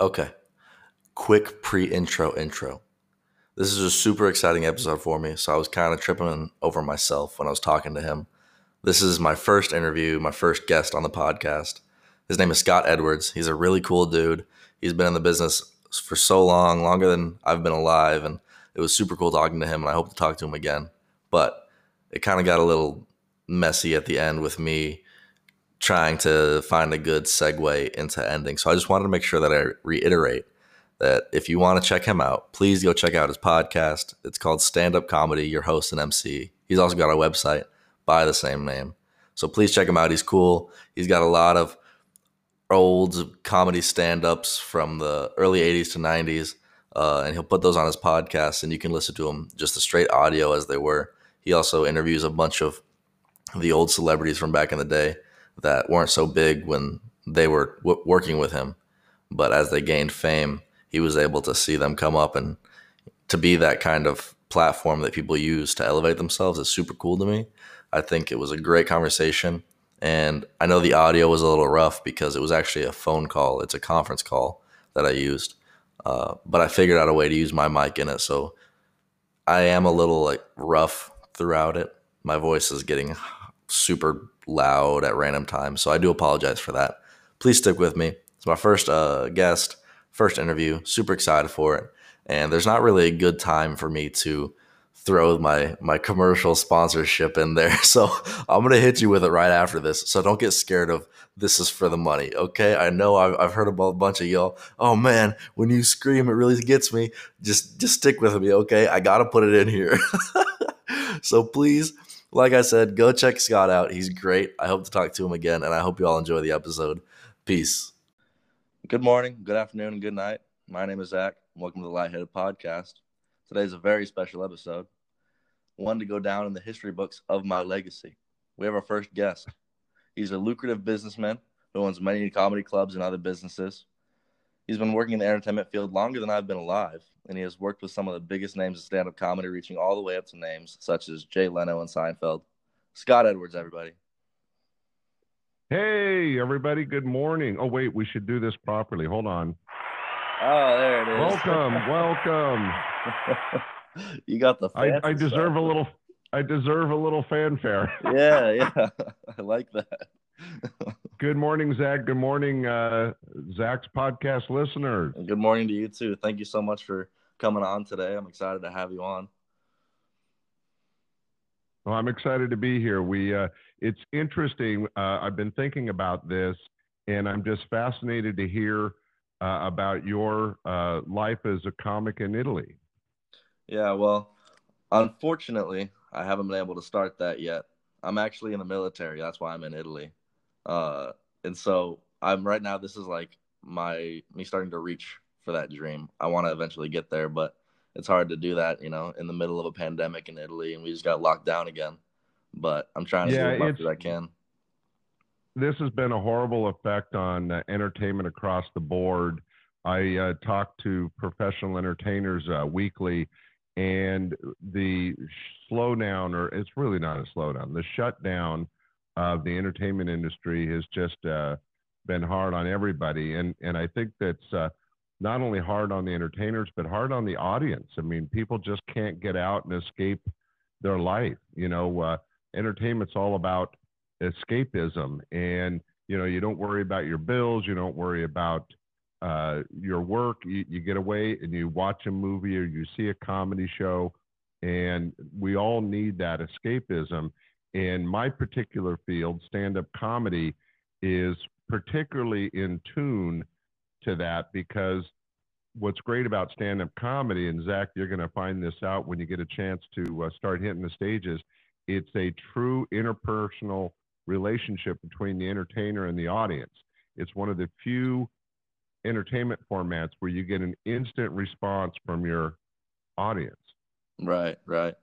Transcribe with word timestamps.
Okay. 0.00 0.30
Quick 1.14 1.60
pre 1.60 1.84
intro 1.84 2.34
intro. 2.34 2.80
This 3.54 3.70
is 3.70 3.80
a 3.80 3.90
super 3.90 4.28
exciting 4.28 4.64
episode 4.64 5.02
for 5.02 5.18
me, 5.18 5.36
so 5.36 5.52
I 5.52 5.58
was 5.58 5.68
kind 5.68 5.92
of 5.92 6.00
tripping 6.00 6.50
over 6.62 6.80
myself 6.80 7.38
when 7.38 7.46
I 7.46 7.50
was 7.50 7.60
talking 7.60 7.92
to 7.94 8.00
him. 8.00 8.26
This 8.82 9.02
is 9.02 9.20
my 9.20 9.34
first 9.34 9.74
interview, 9.74 10.18
my 10.18 10.30
first 10.30 10.66
guest 10.66 10.94
on 10.94 11.02
the 11.02 11.10
podcast. 11.10 11.80
His 12.28 12.38
name 12.38 12.50
is 12.50 12.56
Scott 12.56 12.84
Edwards. 12.86 13.32
He's 13.32 13.46
a 13.46 13.54
really 13.54 13.82
cool 13.82 14.06
dude. 14.06 14.46
He's 14.80 14.94
been 14.94 15.08
in 15.08 15.12
the 15.12 15.20
business 15.20 15.70
for 15.92 16.16
so 16.16 16.46
long, 16.46 16.82
longer 16.82 17.10
than 17.10 17.38
I've 17.44 17.62
been 17.62 17.72
alive, 17.72 18.24
and 18.24 18.40
it 18.74 18.80
was 18.80 18.94
super 18.94 19.16
cool 19.16 19.30
talking 19.30 19.60
to 19.60 19.66
him, 19.66 19.82
and 19.82 19.90
I 19.90 19.94
hope 19.94 20.08
to 20.08 20.14
talk 20.14 20.38
to 20.38 20.46
him 20.46 20.54
again. 20.54 20.88
But 21.30 21.68
it 22.10 22.20
kind 22.20 22.40
of 22.40 22.46
got 22.46 22.60
a 22.60 22.64
little 22.64 23.06
messy 23.46 23.94
at 23.94 24.06
the 24.06 24.18
end 24.18 24.40
with 24.40 24.58
me 24.58 25.02
trying 25.80 26.18
to 26.18 26.62
find 26.62 26.92
a 26.92 26.98
good 26.98 27.24
segue 27.24 27.90
into 27.94 28.30
ending. 28.30 28.58
So 28.58 28.70
I 28.70 28.74
just 28.74 28.88
wanted 28.88 29.04
to 29.04 29.08
make 29.08 29.22
sure 29.22 29.40
that 29.40 29.52
I 29.52 29.72
reiterate 29.82 30.44
that 30.98 31.24
if 31.32 31.48
you 31.48 31.58
want 31.58 31.82
to 31.82 31.88
check 31.88 32.04
him 32.04 32.20
out, 32.20 32.52
please 32.52 32.84
go 32.84 32.92
check 32.92 33.14
out 33.14 33.30
his 33.30 33.38
podcast. 33.38 34.14
It's 34.22 34.38
called 34.38 34.60
Stand 34.60 34.94
Up 34.94 35.08
Comedy, 35.08 35.48
your 35.48 35.62
host 35.62 35.90
and 35.92 36.00
MC. 36.00 36.52
He's 36.68 36.78
also 36.78 36.94
got 36.96 37.10
a 37.10 37.16
website 37.16 37.64
by 38.04 38.26
the 38.26 38.34
same 38.34 38.66
name. 38.66 38.94
So 39.34 39.48
please 39.48 39.72
check 39.72 39.88
him 39.88 39.96
out. 39.96 40.10
He's 40.10 40.22
cool. 40.22 40.70
He's 40.94 41.06
got 41.06 41.22
a 41.22 41.26
lot 41.26 41.56
of 41.56 41.76
old 42.70 43.42
comedy 43.42 43.80
stand 43.80 44.24
ups 44.26 44.58
from 44.58 44.98
the 44.98 45.32
early 45.38 45.60
80s 45.60 45.92
to 45.94 45.98
90s. 45.98 46.54
Uh, 46.94 47.22
and 47.24 47.34
he'll 47.34 47.42
put 47.42 47.62
those 47.62 47.76
on 47.76 47.86
his 47.86 47.96
podcast, 47.96 48.62
and 48.64 48.72
you 48.72 48.78
can 48.78 48.90
listen 48.90 49.14
to 49.14 49.24
them 49.24 49.48
just 49.56 49.74
the 49.74 49.80
straight 49.80 50.10
audio 50.10 50.52
as 50.52 50.66
they 50.66 50.76
were. 50.76 51.12
He 51.40 51.52
also 51.52 51.86
interviews 51.86 52.24
a 52.24 52.30
bunch 52.30 52.60
of 52.60 52.82
the 53.56 53.72
old 53.72 53.90
celebrities 53.90 54.38
from 54.38 54.52
back 54.52 54.72
in 54.72 54.78
the 54.78 54.84
day 54.84 55.16
that 55.62 55.90
weren't 55.90 56.10
so 56.10 56.26
big 56.26 56.66
when 56.66 57.00
they 57.26 57.48
were 57.48 57.78
w- 57.84 58.02
working 58.06 58.38
with 58.38 58.52
him. 58.52 58.76
But 59.30 59.52
as 59.52 59.70
they 59.70 59.80
gained 59.80 60.12
fame, 60.12 60.62
he 60.88 61.00
was 61.00 61.16
able 61.16 61.42
to 61.42 61.54
see 61.54 61.76
them 61.76 61.96
come 61.96 62.16
up 62.16 62.34
and 62.36 62.56
to 63.28 63.38
be 63.38 63.56
that 63.56 63.80
kind 63.80 64.06
of 64.06 64.34
platform 64.48 65.00
that 65.00 65.12
people 65.12 65.36
use 65.36 65.74
to 65.76 65.86
elevate 65.86 66.16
themselves 66.16 66.58
is 66.58 66.68
super 66.68 66.94
cool 66.94 67.16
to 67.18 67.24
me. 67.24 67.46
I 67.92 68.00
think 68.00 68.30
it 68.30 68.38
was 68.38 68.50
a 68.50 68.56
great 68.56 68.86
conversation. 68.86 69.62
And 70.02 70.44
I 70.60 70.66
know 70.66 70.80
the 70.80 70.94
audio 70.94 71.28
was 71.28 71.42
a 71.42 71.46
little 71.46 71.68
rough 71.68 72.02
because 72.02 72.34
it 72.34 72.42
was 72.42 72.52
actually 72.52 72.84
a 72.84 72.92
phone 72.92 73.26
call. 73.26 73.60
It's 73.60 73.74
a 73.74 73.80
conference 73.80 74.22
call 74.22 74.62
that 74.94 75.06
I 75.06 75.10
used. 75.10 75.54
Uh, 76.04 76.34
but 76.46 76.60
I 76.60 76.68
figured 76.68 76.98
out 76.98 77.08
a 77.08 77.14
way 77.14 77.28
to 77.28 77.34
use 77.34 77.52
my 77.52 77.68
mic 77.68 77.98
in 77.98 78.08
it. 78.08 78.20
So 78.20 78.54
I 79.46 79.62
am 79.62 79.84
a 79.84 79.92
little 79.92 80.22
like 80.22 80.42
rough 80.56 81.10
throughout 81.34 81.76
it. 81.76 81.94
My 82.22 82.38
voice 82.38 82.70
is 82.70 82.82
getting 82.82 83.16
super 83.68 84.29
loud 84.46 85.04
at 85.04 85.16
random 85.16 85.46
times. 85.46 85.80
So 85.80 85.90
I 85.90 85.98
do 85.98 86.10
apologize 86.10 86.60
for 86.60 86.72
that. 86.72 86.96
Please 87.38 87.58
stick 87.58 87.78
with 87.78 87.96
me. 87.96 88.14
It's 88.36 88.46
my 88.46 88.56
first 88.56 88.88
uh, 88.88 89.28
guest, 89.28 89.76
first 90.10 90.38
interview. 90.38 90.80
Super 90.84 91.12
excited 91.12 91.50
for 91.50 91.76
it. 91.76 91.84
And 92.26 92.52
there's 92.52 92.66
not 92.66 92.82
really 92.82 93.06
a 93.06 93.16
good 93.16 93.38
time 93.38 93.76
for 93.76 93.90
me 93.90 94.08
to 94.10 94.54
throw 95.02 95.38
my 95.38 95.76
my 95.80 95.96
commercial 95.96 96.54
sponsorship 96.54 97.38
in 97.38 97.54
there. 97.54 97.76
So 97.82 98.10
I'm 98.48 98.62
gonna 98.62 98.76
hit 98.76 99.00
you 99.00 99.08
with 99.08 99.24
it 99.24 99.30
right 99.30 99.50
after 99.50 99.80
this. 99.80 100.08
So 100.08 100.22
don't 100.22 100.38
get 100.38 100.52
scared 100.52 100.90
of 100.90 101.06
this 101.36 101.58
is 101.58 101.68
for 101.68 101.88
the 101.88 101.96
money. 101.96 102.32
Okay, 102.34 102.76
I 102.76 102.90
know 102.90 103.16
I've, 103.16 103.34
I've 103.38 103.52
heard 103.52 103.68
about 103.68 103.88
a 103.88 103.94
bunch 103.94 104.20
of 104.20 104.26
y'all. 104.26 104.58
Oh 104.78 104.94
man, 104.94 105.34
when 105.54 105.70
you 105.70 105.82
scream, 105.82 106.28
it 106.28 106.32
really 106.32 106.60
gets 106.60 106.92
me. 106.92 107.10
Just 107.42 107.80
just 107.80 107.94
stick 107.94 108.20
with 108.20 108.40
me. 108.40 108.52
Okay, 108.52 108.86
I 108.86 109.00
gotta 109.00 109.24
put 109.24 109.44
it 109.44 109.54
in 109.54 109.68
here. 109.68 109.98
so 111.22 111.42
please, 111.44 111.92
like 112.32 112.52
I 112.52 112.62
said, 112.62 112.96
go 112.96 113.12
check 113.12 113.40
Scott 113.40 113.70
out. 113.70 113.92
He's 113.92 114.08
great. 114.08 114.54
I 114.58 114.68
hope 114.68 114.84
to 114.84 114.90
talk 114.90 115.12
to 115.14 115.26
him 115.26 115.32
again, 115.32 115.62
and 115.62 115.74
I 115.74 115.80
hope 115.80 115.98
you 115.98 116.06
all 116.06 116.18
enjoy 116.18 116.40
the 116.40 116.52
episode. 116.52 117.00
Peace. 117.44 117.92
Good 118.86 119.02
morning, 119.02 119.38
good 119.42 119.56
afternoon, 119.56 119.94
and 119.94 120.02
good 120.02 120.14
night. 120.14 120.40
My 120.68 120.86
name 120.86 121.00
is 121.00 121.08
Zach. 121.08 121.34
Welcome 121.56 121.82
to 121.82 121.88
the 121.88 121.92
Lightheaded 121.92 122.32
Podcast. 122.32 122.94
Today's 123.48 123.72
a 123.72 123.78
very 123.78 124.06
special 124.06 124.44
episode, 124.44 124.86
one 125.74 125.98
to 125.98 126.04
go 126.04 126.20
down 126.20 126.46
in 126.46 126.52
the 126.52 126.60
history 126.60 126.92
books 126.92 127.22
of 127.28 127.44
my 127.44 127.62
legacy. 127.62 128.16
We 128.56 128.66
have 128.66 128.74
our 128.74 128.82
first 128.82 129.12
guest. 129.12 129.48
He's 130.14 130.30
a 130.30 130.38
lucrative 130.38 130.84
businessman 130.84 131.38
who 131.74 131.82
owns 131.82 132.00
many 132.00 132.30
comedy 132.30 132.62
clubs 132.62 132.94
and 132.94 133.02
other 133.02 133.18
businesses. 133.18 133.86
He's 134.70 134.78
been 134.78 134.92
working 134.92 135.14
in 135.14 135.18
the 135.18 135.26
entertainment 135.26 135.68
field 135.72 135.92
longer 135.92 136.20
than 136.20 136.30
I've 136.30 136.46
been 136.46 136.56
alive, 136.56 137.02
and 137.28 137.36
he 137.36 137.42
has 137.42 137.58
worked 137.58 137.82
with 137.82 137.90
some 137.90 138.06
of 138.06 138.14
the 138.14 138.20
biggest 138.20 138.56
names 138.56 138.78
of 138.78 138.84
stand 138.84 139.08
up 139.08 139.16
comedy, 139.16 139.48
reaching 139.48 139.76
all 139.76 139.96
the 139.96 140.00
way 140.00 140.16
up 140.16 140.26
to 140.26 140.38
names 140.38 140.76
such 140.78 141.08
as 141.08 141.24
Jay 141.24 141.48
Leno 141.48 141.80
and 141.80 141.90
Seinfeld. 141.90 142.42
Scott 142.94 143.26
Edwards, 143.26 143.56
everybody. 143.56 143.90
Hey, 145.70 146.38
everybody. 146.38 146.84
Good 146.84 147.04
morning. 147.04 147.56
Oh, 147.58 147.66
wait, 147.66 147.92
we 147.92 148.04
should 148.04 148.28
do 148.28 148.38
this 148.38 148.54
properly. 148.64 149.06
Hold 149.06 149.26
on. 149.26 149.56
Oh, 150.40 150.78
there 150.78 151.02
it 151.02 151.08
is. 151.14 151.18
Welcome, 151.18 151.74
welcome. 151.90 152.72
you 154.26 154.38
got 154.38 154.60
the. 154.60 154.68
I, 154.76 155.00
I 155.02 155.12
deserve 155.14 155.30
stuff. 155.32 155.56
a 155.56 155.60
little. 155.60 155.88
I 156.32 156.42
deserve 156.42 156.92
a 156.92 156.96
little 156.96 157.24
fanfare. 157.28 157.92
Yeah, 158.04 158.52
yeah. 158.76 158.88
I 159.36 159.42
like 159.42 159.72
that. 159.72 159.88
Good 161.18 161.36
morning, 161.36 161.74
Zach. 161.76 162.06
Good 162.06 162.16
morning, 162.16 162.66
uh, 162.66 163.12
Zach's 163.56 163.86
podcast 163.94 164.48
listeners. 164.48 165.12
And 165.16 165.28
good 165.28 165.38
morning 165.38 165.68
to 165.68 165.74
you 165.74 165.88
too. 165.88 166.16
Thank 166.16 166.38
you 166.38 166.44
so 166.44 166.62
much 166.62 166.84
for 166.84 167.10
coming 167.38 167.62
on 167.62 167.84
today. 167.84 168.16
I'm 168.16 168.26
excited 168.26 168.62
to 168.62 168.70
have 168.70 168.92
you 168.92 169.02
on. 169.02 169.28
Well, 171.84 171.94
I'm 171.94 172.08
excited 172.08 172.50
to 172.50 172.56
be 172.56 172.80
here. 172.80 173.02
We. 173.02 173.34
Uh, 173.34 173.48
it's 173.80 174.00
interesting. 174.12 174.86
Uh, 174.96 175.18
I've 175.22 175.36
been 175.36 175.50
thinking 175.52 175.88
about 175.88 176.28
this, 176.28 176.56
and 177.06 177.28
I'm 177.28 177.42
just 177.44 177.62
fascinated 177.70 178.36
to 178.36 178.48
hear 178.48 178.92
uh, 179.40 179.60
about 179.62 180.06
your 180.06 180.58
uh, 180.64 181.00
life 181.06 181.38
as 181.44 181.60
a 181.66 181.72
comic 181.82 182.20
in 182.20 182.34
Italy. 182.34 182.76
Yeah, 183.66 183.92
well, 183.92 184.30
unfortunately, 184.92 185.90
I 186.12 186.24
haven't 186.24 186.48
been 186.48 186.58
able 186.58 186.74
to 186.74 186.82
start 186.82 187.18
that 187.18 187.40
yet. 187.40 187.62
I'm 188.02 188.18
actually 188.18 188.52
in 188.52 188.58
the 188.58 188.64
military. 188.64 189.20
That's 189.20 189.40
why 189.40 189.54
I'm 189.54 189.64
in 189.64 189.74
Italy. 189.74 190.12
Uh, 190.70 191.12
and 191.42 191.56
so 191.56 191.98
I'm 192.22 192.46
right 192.46 192.62
now. 192.62 192.78
This 192.78 192.96
is 192.96 193.06
like 193.06 193.30
my 193.62 194.22
me 194.32 194.44
starting 194.44 194.70
to 194.70 194.78
reach 194.78 195.16
for 195.44 195.52
that 195.52 195.70
dream. 195.70 196.08
I 196.20 196.28
want 196.28 196.46
to 196.46 196.52
eventually 196.52 196.88
get 196.88 197.10
there, 197.10 197.28
but 197.28 197.56
it's 197.96 198.06
hard 198.06 198.28
to 198.28 198.36
do 198.36 198.54
that, 198.54 198.80
you 198.80 198.88
know, 198.88 199.12
in 199.18 199.26
the 199.26 199.32
middle 199.32 199.58
of 199.58 199.66
a 199.66 199.72
pandemic 199.72 200.28
in 200.28 200.38
Italy, 200.38 200.74
and 200.74 200.84
we 200.84 200.92
just 200.92 201.04
got 201.04 201.20
locked 201.20 201.44
down 201.44 201.66
again. 201.66 201.98
But 202.54 202.88
I'm 202.94 203.04
trying 203.04 203.30
to 203.30 203.34
Yeah, 203.34 203.48
do 203.48 203.52
as 203.54 203.58
much 203.58 203.80
as 203.80 203.86
I 203.86 203.96
can. 203.96 204.28
this 205.56 205.74
has 205.80 205.90
been 205.90 206.12
a 206.12 206.20
horrible 206.20 206.68
effect 206.68 207.16
on 207.16 207.50
uh, 207.50 207.62
entertainment 207.68 208.28
across 208.28 208.64
the 208.74 208.80
board. 208.80 209.40
I 209.84 210.16
uh, 210.18 210.34
talk 210.46 210.78
to 210.84 211.10
professional 211.18 211.78
entertainers 211.78 212.48
uh, 212.48 212.64
weekly, 212.66 213.28
and 213.76 214.36
the 214.72 215.16
slowdown, 215.70 216.34
or 216.34 216.48
it's 216.48 216.70
really 216.76 216.98
not 217.00 217.18
a 217.18 217.24
slowdown, 217.36 217.74
the 217.74 217.84
shutdown 217.96 218.68
of 219.16 219.44
the 219.44 219.56
entertainment 219.56 220.08
industry 220.08 220.66
has 220.72 220.84
just 220.94 221.24
uh, 221.24 221.56
been 222.06 222.22
hard 222.22 222.54
on 222.54 222.66
everybody. 222.66 223.34
And, 223.34 223.54
and 223.60 223.76
I 223.76 223.86
think 223.88 224.10
that's 224.20 224.52
uh, 224.52 224.68
not 225.20 225.40
only 225.40 225.60
hard 225.60 225.92
on 225.92 226.04
the 226.04 226.14
entertainers, 226.14 226.70
but 226.76 226.86
hard 226.86 227.12
on 227.12 227.24
the 227.24 227.36
audience. 227.36 227.88
I 227.98 228.02
mean, 228.02 228.28
people 228.32 228.58
just 228.58 228.82
can't 228.92 229.20
get 229.20 229.36
out 229.36 229.64
and 229.64 229.82
escape 229.82 230.20
their 230.80 230.98
life. 230.98 231.36
You 231.54 231.68
know, 231.68 232.00
uh, 232.00 232.16
entertainment's 232.54 233.14
all 233.16 233.36
about 233.36 233.76
escapism 234.22 235.20
and 235.32 235.80
you 236.08 236.18
know 236.18 236.24
you 236.24 236.40
don't 236.40 236.58
worry 236.58 236.82
about 236.82 237.06
your 237.06 237.18
bills 237.18 237.64
you 237.66 237.74
don't 237.74 237.96
worry 237.96 238.24
about 238.24 238.66
uh, 239.22 239.60
your 239.78 240.00
work 240.00 240.38
you, 240.44 240.64
you 240.68 240.80
get 240.80 240.96
away 240.96 241.38
and 241.42 241.52
you 241.52 241.68
watch 241.68 242.06
a 242.06 242.10
movie 242.10 242.56
or 242.56 242.64
you 242.64 242.84
see 242.96 243.08
a 243.08 243.14
comedy 243.14 243.70
show 243.78 244.12
and 244.62 245.12
we 245.38 245.56
all 245.56 245.80
need 245.80 246.18
that 246.18 246.40
escapism 246.40 247.30
in 247.74 248.06
my 248.06 248.28
particular 248.28 248.98
field 249.06 249.40
stand-up 249.46 249.86
comedy 249.96 250.54
is 251.02 251.36
particularly 251.68 252.50
in 252.52 252.80
tune 252.94 253.44
to 254.02 254.16
that 254.16 254.52
because 254.52 255.04
what's 255.78 256.00
great 256.00 256.26
about 256.26 256.50
stand-up 256.52 256.90
comedy 256.98 257.48
and 257.48 257.64
zach 257.64 257.88
you're 257.94 258.08
going 258.08 258.18
to 258.18 258.28
find 258.28 258.62
this 258.62 258.74
out 258.82 259.06
when 259.06 259.20
you 259.20 259.26
get 259.26 259.38
a 259.38 259.46
chance 259.46 259.80
to 259.94 260.24
uh, 260.24 260.30
start 260.36 260.60
hitting 260.60 260.82
the 260.82 260.90
stages 260.90 261.40
it's 261.86 262.10
a 262.16 262.32
true 262.52 262.86
interpersonal 262.92 263.90
relationship 264.26 265.00
between 265.02 265.38
the 265.38 265.48
entertainer 265.48 266.06
and 266.06 266.18
the 266.18 266.28
audience. 266.28 266.72
It's 267.16 267.34
one 267.34 267.48
of 267.48 267.56
the 267.56 267.68
few 267.82 268.28
entertainment 269.04 269.60
formats 269.70 270.10
where 270.20 270.30
you 270.30 270.44
get 270.44 270.60
an 270.60 270.74
instant 270.84 271.30
response 271.32 271.94
from 272.06 272.24
your 272.24 272.54
audience. 273.18 273.56
Right, 274.22 274.58
right. 274.66 274.94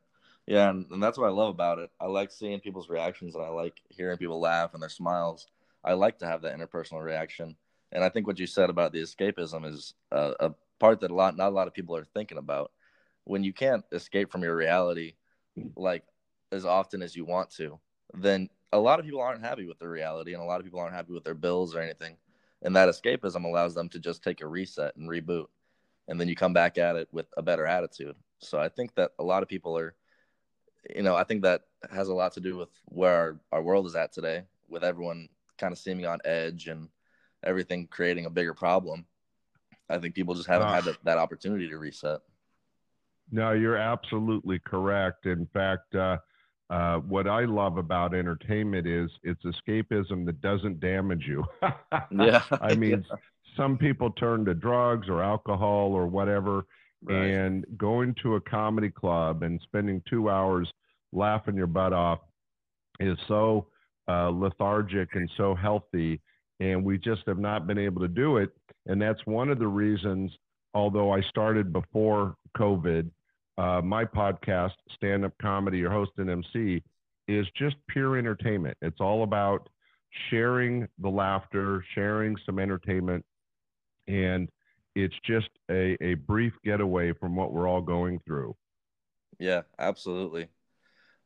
Yeah, 0.48 0.70
and, 0.70 0.86
and 0.92 1.04
that's 1.04 1.18
what 1.18 1.28
I 1.28 1.32
love 1.32 1.50
about 1.50 1.80
it. 1.80 1.92
I 2.00 2.06
like 2.08 2.32
seeing 2.32 2.60
people's 2.62 2.90
reactions 2.90 3.36
and 3.36 3.44
I 3.44 3.50
like 3.50 3.82
hearing 3.90 4.18
people 4.18 4.40
laugh 4.40 4.74
and 4.74 4.82
their 4.82 4.90
smiles. 4.90 5.48
I 5.84 5.94
like 5.94 6.20
to 6.20 6.26
have 6.28 6.42
that 6.44 6.58
interpersonal 6.58 7.04
reaction. 7.04 7.56
And 7.92 8.04
I 8.04 8.10
think 8.10 8.28
what 8.28 8.40
you 8.40 8.48
said 8.48 8.70
about 8.70 8.94
the 8.94 9.02
escapism 9.02 9.66
is 9.66 9.94
a, 10.12 10.34
a 10.40 10.56
part 10.80 11.02
that 11.02 11.12
a 11.12 11.16
lot 11.16 11.38
not 11.38 11.50
a 11.50 11.56
lot 11.56 11.68
of 11.68 11.74
people 11.74 11.96
are 11.96 12.06
thinking 12.06 12.38
about. 12.38 12.72
When 13.26 13.44
you 13.44 13.54
can't 13.54 13.84
escape 13.92 14.32
from 14.32 14.44
your 14.44 14.56
reality 14.56 15.16
like 15.76 16.04
as 16.52 16.66
often 16.66 17.02
as 17.02 17.16
you 17.16 17.26
want 17.26 17.50
to, 17.52 17.80
then 18.14 18.50
a 18.72 18.80
lot 18.80 19.00
of 19.00 19.06
people 19.06 19.22
aren't 19.22 19.44
happy 19.44 19.66
with 19.66 19.80
their 19.80 19.90
reality 19.90 20.34
and 20.34 20.42
a 20.42 20.46
lot 20.46 20.60
of 20.60 20.66
people 20.66 20.80
aren't 20.80 20.96
happy 20.96 21.14
with 21.14 21.24
their 21.24 21.34
bills 21.34 21.76
or 21.76 21.82
anything. 21.82 22.16
and 22.62 22.76
that 22.76 22.90
escapism 22.90 23.46
allows 23.46 23.76
them 23.76 23.90
to 23.90 24.00
just 24.00 24.24
take 24.24 24.42
a 24.42 24.48
reset 24.48 24.96
and 24.96 25.10
reboot 25.10 25.48
and 26.08 26.20
then 26.20 26.28
you 26.28 26.36
come 26.36 26.54
back 26.54 26.78
at 26.78 26.96
it 26.96 27.08
with 27.12 27.28
a 27.38 27.42
better 27.42 27.66
attitude 27.66 28.16
so 28.40 28.60
i 28.60 28.68
think 28.70 28.94
that 28.96 29.12
a 29.20 29.24
lot 29.24 29.44
of 29.44 29.50
people 29.50 29.78
are 29.78 29.94
you 30.96 31.04
know 31.04 31.16
i 31.16 31.24
think 31.24 31.42
that 31.42 31.62
has 31.92 32.08
a 32.08 32.14
lot 32.14 32.34
to 32.34 32.40
do 32.40 32.58
with 32.58 32.70
where 32.86 33.14
our, 33.14 33.40
our 33.52 33.62
world 33.62 33.86
is 33.86 33.96
at 33.96 34.12
today 34.12 34.44
with 34.70 34.84
everyone 34.84 35.28
kind 35.58 35.72
of 35.72 35.78
seeming 35.78 36.06
on 36.06 36.20
edge 36.26 36.68
and 36.68 36.90
everything 37.44 37.88
creating 37.88 38.26
a 38.26 38.30
bigger 38.30 38.54
problem 38.54 39.06
i 39.90 39.98
think 39.98 40.16
people 40.16 40.34
just 40.34 40.48
haven't 40.48 40.68
uh, 40.68 40.74
had 40.74 40.84
that, 40.84 40.98
that 41.04 41.18
opportunity 41.18 41.68
to 41.70 41.78
reset 41.78 42.20
no 43.32 43.52
you're 43.52 43.78
absolutely 43.78 44.60
correct 44.60 45.26
in 45.26 45.46
fact 45.54 45.96
uh, 45.96 46.18
uh, 46.70 46.98
what 46.98 47.28
I 47.28 47.46
love 47.46 47.78
about 47.78 48.14
entertainment 48.14 48.88
is 48.88 49.10
it's 49.24 49.42
escapism 49.44 50.26
that 50.26 50.42
doesn't 50.42 50.80
damage 50.80 51.24
you. 51.26 51.46
yeah. 52.12 52.44
I 52.62 52.76
mean, 52.76 53.06
yeah. 53.10 53.16
some 53.56 53.78
people 53.78 54.12
turn 54.12 54.44
to 54.46 54.54
drugs 54.54 55.08
or 55.08 55.24
alcohol 55.24 55.94
or 55.94 56.08
whatever, 56.08 56.66
right. 57.04 57.16
and 57.16 57.66
going 57.78 58.16
to 58.24 58.36
a 58.36 58.42
comedy 58.42 58.90
club 58.90 59.44
and 59.44 59.60
spending 59.64 60.02
two 60.10 60.30
hours 60.30 60.72
laughing 61.12 61.56
your 61.56 61.68
butt 61.68 61.94
off 61.94 62.20
is 63.00 63.18
so 63.28 63.68
uh, 64.08 64.30
lethargic 64.30 65.10
and 65.16 65.30
so 65.38 65.56
healthy. 65.56 66.20
And 66.60 66.84
we 66.84 66.98
just 66.98 67.22
have 67.28 67.38
not 67.38 67.68
been 67.68 67.78
able 67.78 68.02
to 68.02 68.08
do 68.08 68.38
it. 68.38 68.50
And 68.88 69.02
that's 69.02 69.20
one 69.26 69.50
of 69.50 69.60
the 69.60 69.68
reasons, 69.68 70.32
although 70.74 71.12
I 71.12 71.22
started 71.30 71.72
before 71.72 72.36
COVID, 72.58 73.10
uh, 73.58 73.82
my 73.84 74.06
podcast, 74.06 74.72
Stand 74.96 75.26
Up 75.26 75.34
Comedy, 75.42 75.78
your 75.80 75.92
host 75.92 76.12
and 76.18 76.30
MC, 76.30 76.84
is 77.28 77.46
just 77.58 77.76
pure 77.90 78.18
entertainment. 78.18 78.78
It's 78.82 79.02
all 79.02 79.24
about 79.24 79.70
sharing 80.30 80.88
the 81.00 81.10
laughter, 81.10 81.84
sharing 81.94 82.36
some 82.46 82.60
entertainment, 82.60 83.24
and 84.08 84.50
it's 84.98 85.20
just 85.24 85.50
a, 85.70 85.96
a 86.04 86.16
brief 86.16 86.54
getaway 86.64 87.14
from 87.14 87.36
what 87.36 87.54
we're 87.54 87.68
all 87.68 87.82
going 87.82 88.20
through. 88.26 88.56
Yeah, 89.40 89.62
absolutely. 89.78 90.48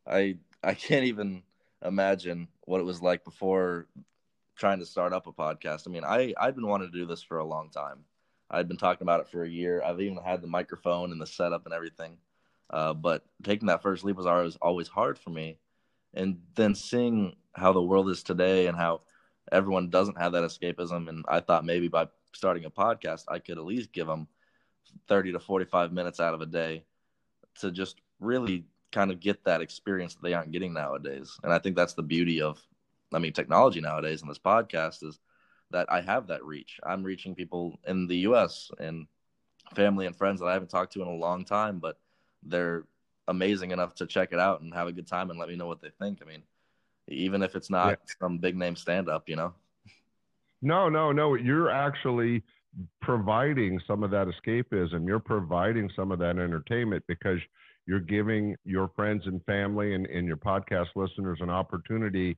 I 0.05 0.37
I 0.61 0.73
can't 0.73 1.05
even 1.05 1.43
imagine 1.83 2.49
what 2.65 2.81
it 2.81 2.85
was 2.85 3.01
like 3.01 3.23
before 3.23 3.87
trying 4.57 4.79
to 4.79 4.85
start 4.85 5.13
up 5.13 5.25
a 5.25 5.31
podcast. 5.31 5.87
I 5.87 5.91
mean, 5.91 6.03
I 6.03 6.33
I've 6.37 6.55
been 6.55 6.67
wanting 6.67 6.91
to 6.91 6.97
do 6.97 7.05
this 7.05 7.23
for 7.23 7.37
a 7.37 7.45
long 7.45 7.69
time. 7.69 8.03
I'd 8.49 8.67
been 8.67 8.77
talking 8.77 9.05
about 9.05 9.21
it 9.21 9.29
for 9.29 9.43
a 9.43 9.49
year. 9.49 9.81
I've 9.81 10.01
even 10.01 10.17
had 10.17 10.41
the 10.41 10.47
microphone 10.47 11.13
and 11.13 11.21
the 11.21 11.25
setup 11.25 11.63
and 11.63 11.73
everything. 11.73 12.17
Uh, 12.69 12.93
but 12.93 13.23
taking 13.43 13.67
that 13.67 13.81
first 13.81 14.03
leap 14.03 14.17
was 14.17 14.25
always 14.25 14.57
always 14.57 14.89
hard 14.89 15.17
for 15.17 15.29
me. 15.29 15.59
And 16.13 16.41
then 16.55 16.75
seeing 16.75 17.37
how 17.53 17.71
the 17.71 17.81
world 17.81 18.09
is 18.09 18.21
today 18.21 18.67
and 18.67 18.77
how 18.77 19.01
everyone 19.49 19.89
doesn't 19.89 20.17
have 20.17 20.33
that 20.33 20.43
escapism, 20.43 21.07
and 21.07 21.23
I 21.29 21.39
thought 21.39 21.63
maybe 21.63 21.87
by 21.87 22.07
starting 22.33 22.65
a 22.65 22.69
podcast, 22.69 23.23
I 23.27 23.39
could 23.39 23.57
at 23.57 23.65
least 23.65 23.91
give 23.91 24.07
them 24.07 24.27
30 25.07 25.33
to 25.33 25.39
45 25.39 25.91
minutes 25.91 26.19
out 26.19 26.33
of 26.33 26.41
a 26.41 26.45
day 26.45 26.83
to 27.59 27.71
just 27.71 28.01
really 28.19 28.65
kind 28.91 29.11
of 29.11 29.19
get 29.19 29.43
that 29.45 29.61
experience 29.61 30.15
that 30.15 30.23
they 30.23 30.33
aren't 30.33 30.51
getting 30.51 30.73
nowadays. 30.73 31.37
And 31.43 31.53
I 31.53 31.59
think 31.59 31.75
that's 31.75 31.93
the 31.93 32.03
beauty 32.03 32.41
of, 32.41 32.59
I 33.13 33.19
mean, 33.19 33.33
technology 33.33 33.81
nowadays 33.81 34.21
and 34.21 34.29
this 34.29 34.39
podcast 34.39 35.03
is 35.03 35.19
that 35.71 35.91
I 35.91 36.01
have 36.01 36.27
that 36.27 36.43
reach. 36.43 36.79
I'm 36.83 37.03
reaching 37.03 37.35
people 37.35 37.79
in 37.87 38.07
the 38.07 38.17
US 38.17 38.69
and 38.79 39.07
family 39.75 40.05
and 40.05 40.15
friends 40.15 40.39
that 40.39 40.47
I 40.47 40.53
haven't 40.53 40.69
talked 40.69 40.93
to 40.93 41.01
in 41.01 41.07
a 41.07 41.15
long 41.15 41.45
time, 41.45 41.79
but 41.79 41.97
they're 42.43 42.85
amazing 43.27 43.71
enough 43.71 43.95
to 43.95 44.05
check 44.05 44.29
it 44.31 44.39
out 44.39 44.61
and 44.61 44.73
have 44.73 44.87
a 44.87 44.91
good 44.91 45.07
time 45.07 45.29
and 45.29 45.39
let 45.39 45.47
me 45.49 45.55
know 45.55 45.67
what 45.67 45.81
they 45.81 45.91
think. 45.99 46.19
I 46.21 46.25
mean, 46.25 46.43
even 47.07 47.41
if 47.41 47.55
it's 47.55 47.69
not 47.69 47.89
yeah. 47.89 48.13
some 48.19 48.37
big 48.37 48.57
name 48.57 48.75
stand 48.75 49.09
up, 49.09 49.29
you 49.29 49.35
know? 49.35 49.53
No, 50.61 50.89
no, 50.89 51.11
no. 51.11 51.35
You're 51.35 51.71
actually 51.71 52.43
providing 53.01 53.79
some 53.87 54.03
of 54.03 54.11
that 54.11 54.27
escapism. 54.27 55.07
You're 55.07 55.19
providing 55.19 55.89
some 55.95 56.11
of 56.11 56.19
that 56.19 56.37
entertainment 56.37 57.03
because 57.07 57.39
you're 57.87 57.99
giving 57.99 58.55
your 58.63 58.89
friends 58.95 59.23
and 59.25 59.43
family 59.45 59.95
and, 59.95 60.05
and 60.05 60.27
your 60.27 60.37
podcast 60.37 60.87
listeners 60.95 61.39
an 61.41 61.49
opportunity 61.49 62.37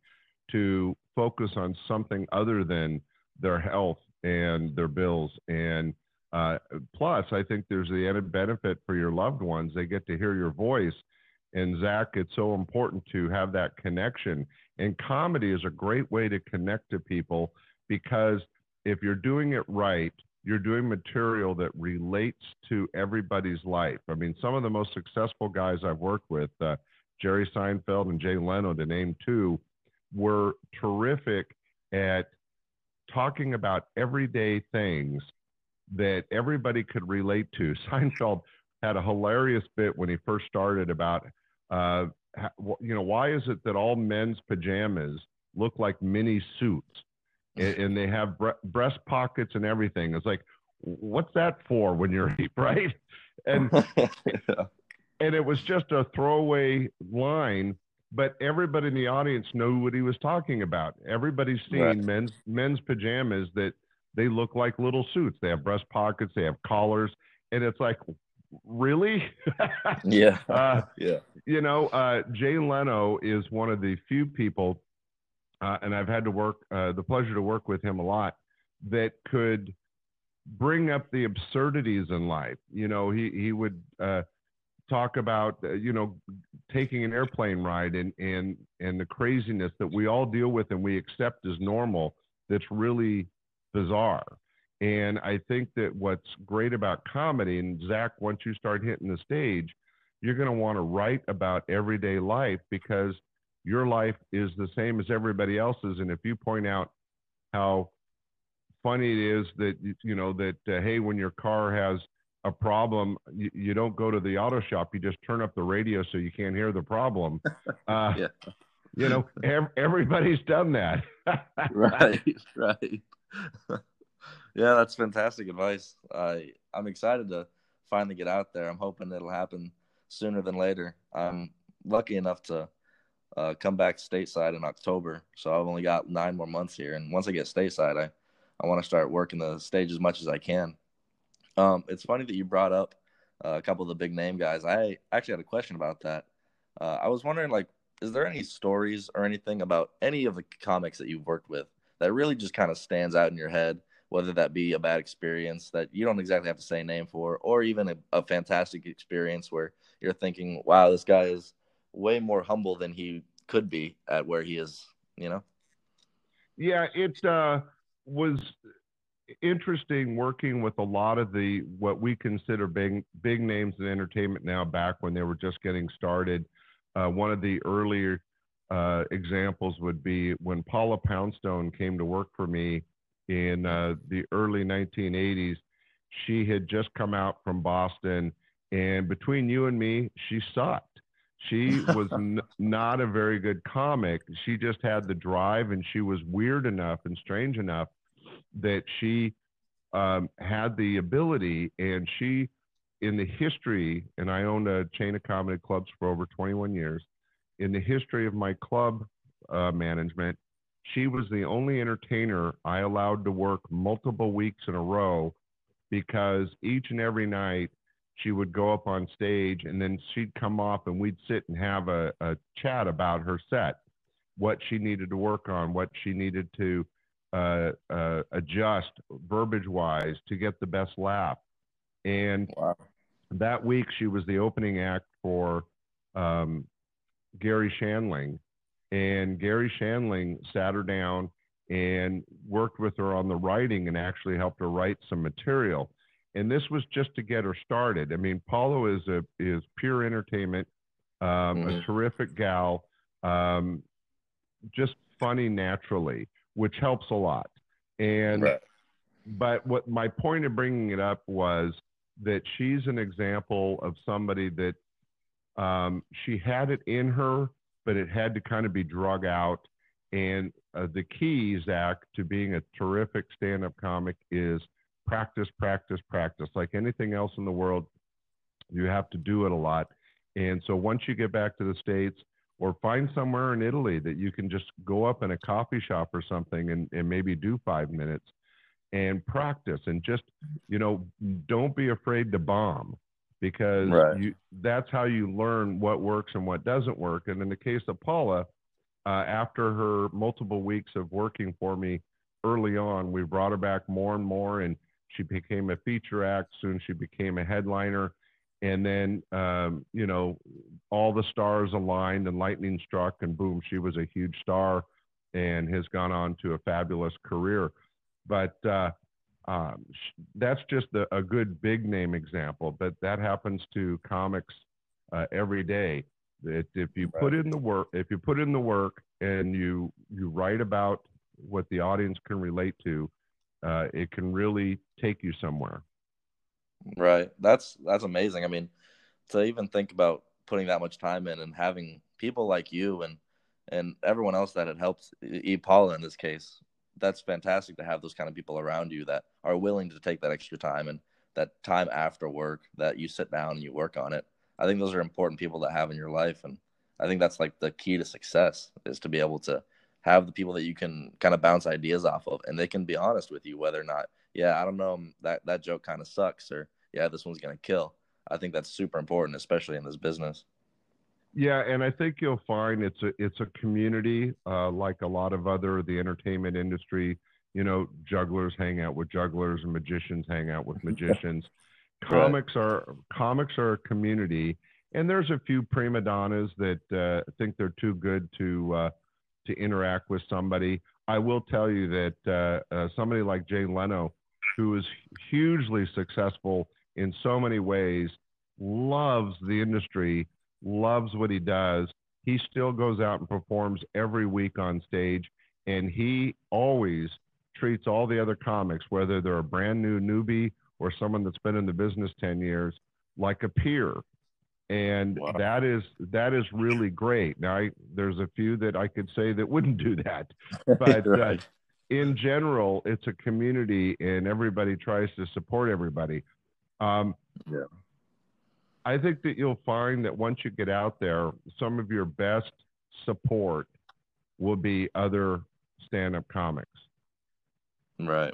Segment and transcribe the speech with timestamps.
[0.51, 3.01] to focus on something other than
[3.39, 5.31] their health and their bills.
[5.47, 5.93] And
[6.31, 6.57] uh,
[6.95, 9.71] plus, I think there's the added benefit for your loved ones.
[9.75, 10.93] They get to hear your voice.
[11.53, 14.47] And Zach, it's so important to have that connection.
[14.79, 17.51] And comedy is a great way to connect to people
[17.93, 18.41] because
[18.85, 20.13] if you're doing it right,
[20.43, 23.99] you're doing material that relates to everybody's life.
[24.09, 26.75] I mean, some of the most successful guys I've worked with, uh,
[27.21, 29.59] Jerry Seinfeld and Jay Leno, to name two,
[30.11, 31.55] were terrific
[31.93, 32.31] at
[33.13, 35.21] talking about everyday things
[35.95, 37.75] that everybody could relate to.
[37.91, 38.41] Seinfeld
[38.81, 41.27] had a hilarious bit when he first started about,
[41.69, 42.05] uh,
[42.81, 45.21] you know, why is it that all men's pajamas
[45.55, 47.03] look like mini suits?
[47.57, 50.15] And, and they have bre- breast pockets and everything.
[50.15, 50.41] It's like,
[50.81, 52.93] what's that for when you're right?
[53.45, 54.07] And yeah.
[55.19, 57.75] and it was just a throwaway line,
[58.11, 60.95] but everybody in the audience knew what he was talking about.
[61.07, 61.97] Everybody's seen right.
[61.97, 63.73] men's men's pajamas that
[64.15, 65.37] they look like little suits.
[65.41, 67.11] They have breast pockets, they have collars,
[67.51, 67.97] and it's like,
[68.65, 69.23] really?
[70.03, 71.19] yeah, uh, yeah.
[71.45, 74.81] You know, uh, Jay Leno is one of the few people
[75.63, 78.35] uh, and I've had to work uh, the pleasure to work with him a lot
[78.89, 79.73] that could
[80.57, 82.57] bring up the absurdities in life.
[82.71, 84.23] You know, he he would uh,
[84.89, 86.15] talk about uh, you know
[86.71, 90.83] taking an airplane ride and and and the craziness that we all deal with and
[90.83, 92.15] we accept as normal.
[92.49, 93.27] That's really
[93.73, 94.25] bizarre.
[94.81, 99.17] And I think that what's great about comedy, and Zach, once you start hitting the
[99.23, 99.73] stage,
[100.21, 103.15] you're going to want to write about everyday life because
[103.63, 105.99] your life is the same as everybody else's.
[105.99, 106.91] And if you point out
[107.53, 107.89] how
[108.81, 111.99] funny it is that, you know, that, uh, hey, when your car has
[112.43, 115.63] a problem, you, you, don't go to the auto shop, you just turn up the
[115.63, 117.41] radio so you can't hear the problem.
[117.87, 118.27] Uh, yeah.
[118.95, 121.03] You know, ev- everybody's done that.
[121.71, 122.21] right,
[122.55, 123.01] right.
[124.55, 125.95] yeah, that's fantastic advice.
[126.13, 127.47] I I'm excited to
[127.89, 128.69] finally get out there.
[128.69, 129.71] I'm hoping it'll happen
[130.07, 130.95] sooner than later.
[131.13, 131.51] I'm
[131.83, 132.69] lucky enough to
[133.37, 135.21] uh, come back stateside in October.
[135.35, 138.09] So I've only got nine more months here, and once I get stateside, I
[138.61, 140.75] I want to start working the stage as much as I can.
[141.57, 142.95] Um, it's funny that you brought up
[143.43, 144.63] uh, a couple of the big name guys.
[144.63, 146.25] I actually had a question about that.
[146.79, 147.67] Uh, I was wondering, like,
[148.01, 151.67] is there any stories or anything about any of the comics that you've worked with
[151.99, 153.79] that really just kind of stands out in your head?
[154.09, 157.07] Whether that be a bad experience that you don't exactly have to say a name
[157.07, 161.53] for, or even a, a fantastic experience where you're thinking, "Wow, this guy is."
[161.93, 164.85] Way more humble than he could be at where he is,
[165.15, 165.43] you know?
[166.57, 167.61] Yeah, it uh,
[168.05, 168.39] was
[169.41, 174.45] interesting working with a lot of the what we consider big big names in entertainment
[174.45, 174.63] now.
[174.63, 176.45] Back when they were just getting started,
[176.95, 178.21] uh, one of the earlier
[178.69, 182.83] uh, examples would be when Paula Poundstone came to work for me
[183.29, 185.57] in uh, the early 1980s.
[186.25, 188.31] She had just come out from Boston,
[188.71, 190.99] and between you and me, she sucked.
[191.49, 194.21] She was n- not a very good comic.
[194.45, 197.89] She just had the drive, and she was weird enough and strange enough
[198.61, 199.33] that she
[199.93, 202.49] um, had the ability, and she,
[203.01, 207.03] in the history, and I owned a chain of comedy clubs for over 21 years.
[207.59, 209.05] In the history of my club
[209.49, 210.37] uh, management,
[210.93, 215.33] she was the only entertainer I allowed to work multiple weeks in a row
[215.89, 217.69] because each and every night
[218.15, 221.57] she would go up on stage and then she'd come off and we'd sit and
[221.57, 223.79] have a, a chat about her set,
[224.37, 226.85] what she needed to work on, what she needed to
[227.33, 228.91] uh, uh, adjust
[229.27, 231.37] verbiage wise to get the best laugh.
[232.05, 232.75] And wow.
[233.31, 235.65] that week she was the opening act for
[236.15, 236.65] um,
[237.39, 238.37] Garry Shandling.
[238.91, 241.31] And Garry Shandling sat her down
[241.69, 245.89] and worked with her on the writing and actually helped her write some material
[246.35, 248.11] and this was just to get her started.
[248.11, 250.67] I mean, Paula is a is pure entertainment,
[251.21, 251.69] um, mm-hmm.
[251.69, 252.85] a terrific gal,
[253.21, 253.83] um,
[254.75, 257.49] just funny naturally, which helps a lot.
[257.99, 258.59] And right.
[259.25, 261.73] but what my point of bringing it up was
[262.23, 264.75] that she's an example of somebody that
[265.61, 267.49] um, she had it in her,
[267.85, 269.59] but it had to kind of be drug out.
[270.11, 274.61] And uh, the key, Zach, to being a terrific stand-up comic is
[275.05, 276.49] practice, practice, practice.
[276.55, 277.85] Like anything else in the world,
[278.69, 279.87] you have to do it a lot.
[280.35, 282.19] And so once you get back to the States,
[282.59, 286.09] or find somewhere in Italy that you can just go up in a coffee shop
[286.13, 288.25] or something and, and maybe do five minutes
[288.93, 290.23] and practice and just,
[290.69, 291.05] you know,
[291.47, 292.95] don't be afraid to bomb
[293.41, 294.17] because right.
[294.17, 297.23] you, that's how you learn what works and what doesn't work.
[297.27, 298.45] And in the case of Paula,
[299.05, 302.01] uh, after her multiple weeks of working for me
[302.45, 304.61] early on, we brought her back more and more.
[304.61, 304.77] And
[305.15, 306.49] she became a feature act.
[306.61, 308.13] Soon she became a headliner.
[308.61, 310.37] And then, um, you know,
[310.89, 314.85] all the stars aligned and lightning struck, and boom, she was a huge star
[315.33, 317.71] and has gone on to a fabulous career.
[318.25, 318.91] But uh,
[319.47, 319.85] um,
[320.35, 322.71] that's just a, a, good big name example.
[322.71, 324.53] But that happens to comics
[325.11, 326.05] uh, every day.
[326.43, 327.21] That if you right.
[327.21, 331.01] put in the work, if you put in the work and you you write about
[331.49, 333.09] what the audience can relate to,
[333.63, 335.83] uh, it can really take you somewhere.
[336.97, 337.29] Right.
[337.39, 338.43] That's that's amazing.
[338.43, 338.69] I mean,
[339.29, 343.17] to even think about putting that much time in and having people like you and
[343.69, 345.55] and everyone else that had helped E.
[345.57, 346.59] Paula in this case,
[346.97, 350.19] that's fantastic to have those kind of people around you that are willing to take
[350.21, 350.99] that extra time and
[351.35, 354.25] that time after work that you sit down and you work on it.
[354.59, 356.57] I think those are important people to have in your life and
[356.99, 359.63] I think that's like the key to success is to be able to
[360.03, 362.85] have the people that you can kind of bounce ideas off of and they can
[362.85, 366.01] be honest with you whether or not yeah i don't know that that joke kind
[366.01, 367.93] of sucks or yeah this one's going to kill.
[368.31, 370.45] I think that's super important especially in this business.
[371.33, 375.33] Yeah and i think you'll find it's a it's a community uh, like a lot
[375.33, 377.17] of other the entertainment industry.
[377.53, 381.43] You know jugglers hang out with jugglers and magicians hang out with magicians.
[382.03, 384.57] Comics are comics are a community
[384.93, 388.89] and there's a few prima donnas that uh, think they're too good to uh,
[389.47, 390.81] to interact with somebody.
[391.07, 394.13] I will tell you that uh, uh, somebody like Jay Leno,
[394.57, 394.85] who is
[395.29, 398.09] hugely successful in so many ways,
[398.59, 400.27] loves the industry,
[400.63, 401.87] loves what he does.
[402.25, 405.25] He still goes out and performs every week on stage,
[405.67, 407.09] and he always
[407.55, 411.55] treats all the other comics, whether they're a brand new newbie or someone that's been
[411.55, 412.73] in the business 10 years,
[413.17, 413.95] like a peer
[414.73, 415.31] and wow.
[415.37, 417.39] that is that is really great.
[417.39, 420.33] Now, I, there's a few that I could say that wouldn't do that,
[420.65, 421.39] but right.
[421.39, 421.41] uh,
[421.91, 426.23] in general, it's a community, and everybody tries to support everybody.
[426.79, 427.13] Um,
[427.49, 427.65] yeah.
[428.83, 432.51] I think that you'll find that once you get out there, some of your best
[433.05, 433.67] support
[434.39, 435.41] will be other
[435.85, 436.67] stand-up comics.
[437.99, 438.33] Right.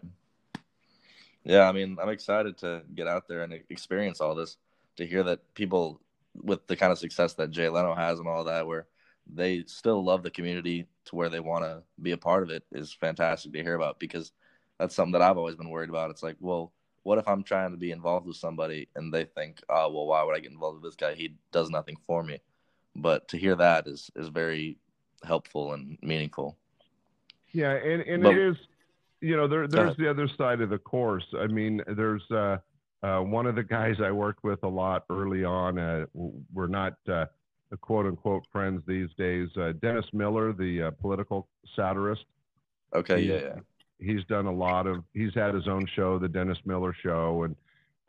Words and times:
Yeah, 1.43 1.67
I 1.67 1.74
mean, 1.74 1.98
I'm 2.01 2.10
excited 2.10 2.58
to 2.60 2.81
get 2.96 3.08
out 3.08 3.27
there 3.27 3.43
and 3.43 3.53
experience 3.69 4.22
all 4.22 4.36
this. 4.36 4.55
To 4.96 5.05
hear 5.05 5.24
that 5.24 5.53
people 5.53 6.01
with 6.36 6.66
the 6.68 6.76
kind 6.76 6.92
of 6.92 7.00
success 7.00 7.34
that 7.36 7.52
Jay 7.52 7.70
Leno 7.70 7.96
has 7.96 8.20
and 8.20 8.28
all 8.28 8.44
that, 8.46 8.68
where 8.68 8.88
they 9.32 9.64
still 9.68 10.04
love 10.04 10.24
the 10.24 10.32
community 10.32 10.88
to 11.06 11.16
where 11.16 11.30
they 11.30 11.40
want 11.40 11.64
to 11.64 11.84
be 12.02 12.12
a 12.12 12.18
part 12.18 12.44
of 12.44 12.50
it 12.50 12.64
is 12.72 12.94
fantastic 12.94 13.54
to 13.54 13.64
hear 13.64 13.76
about 13.76 14.00
because 14.00 14.32
that's 14.80 14.96
something 14.96 15.14
that 15.14 15.22
I've 15.22 15.38
always 15.38 15.56
been 15.56 15.70
worried 15.70 15.90
about. 15.90 16.10
It's 16.10 16.24
like, 16.24 16.38
well, 16.40 16.72
what 17.04 17.18
if 17.18 17.28
I'm 17.28 17.44
trying 17.44 17.72
to 17.72 17.78
be 17.78 17.92
involved 17.92 18.28
with 18.28 18.38
somebody 18.38 18.88
and 18.96 19.14
they 19.14 19.26
think, 19.26 19.62
oh, 19.70 19.92
well, 19.92 20.08
why 20.08 20.24
would 20.24 20.36
I 20.36 20.40
get 20.40 20.52
involved 20.52 20.82
with 20.82 20.92
this 20.92 20.96
guy? 20.96 21.16
He 21.16 21.36
does 21.52 21.70
nothing 21.70 21.98
for 22.06 22.24
me. 22.24 22.40
But 22.96 23.28
to 23.30 23.38
hear 23.38 23.56
that 23.56 23.88
is 23.88 24.10
is 24.16 24.30
very 24.30 24.78
helpful 25.24 25.74
and 25.74 25.98
meaningful. 26.02 26.58
Yeah, 27.52 27.72
and, 27.72 28.02
and 28.02 28.24
but, 28.24 28.34
it 28.34 28.50
is 28.50 28.58
you 29.22 29.36
know, 29.36 29.48
there, 29.48 29.68
there's 29.68 29.98
the 29.98 30.10
other 30.10 30.28
side 30.28 30.62
of 30.62 30.70
the 30.70 30.78
course. 30.78 31.26
I 31.38 31.48
mean, 31.48 31.82
there's 31.88 32.30
uh, 32.32 32.58
uh, 33.01 33.20
one 33.20 33.46
of 33.46 33.56
the 33.56 33.63
guys 33.63 33.96
I 34.03 34.12
worked 34.12 34.44
with 34.44 34.63
a 34.63 34.68
lot 34.68 35.06
early 35.10 35.44
on. 35.44 35.79
Uh, 35.79 36.06
we're 36.53 36.68
not 36.68 36.98
uh, 37.12 37.25
quote 37.82 38.06
unquote 38.06 38.44
friends 38.51 38.82
these 38.88 39.10
days. 39.18 39.50
Uh, 39.58 39.74
Dennis 39.82 40.06
Miller, 40.13 40.53
the 40.53 40.84
uh, 40.84 40.91
political 40.91 41.48
satirist. 41.75 42.25
Okay, 42.94 43.22
he, 43.22 43.29
yeah, 43.29 43.39
yeah. 43.39 43.56
He's 44.00 44.24
done 44.25 44.46
a 44.46 44.53
lot 44.53 44.88
of. 44.88 45.03
He's 45.13 45.34
had 45.34 45.53
his 45.53 45.68
own 45.68 45.86
show, 45.96 46.20
the 46.20 46.27
Dennis 46.27 46.58
Miller 46.65 46.94
Show, 47.01 47.44
and 47.44 47.56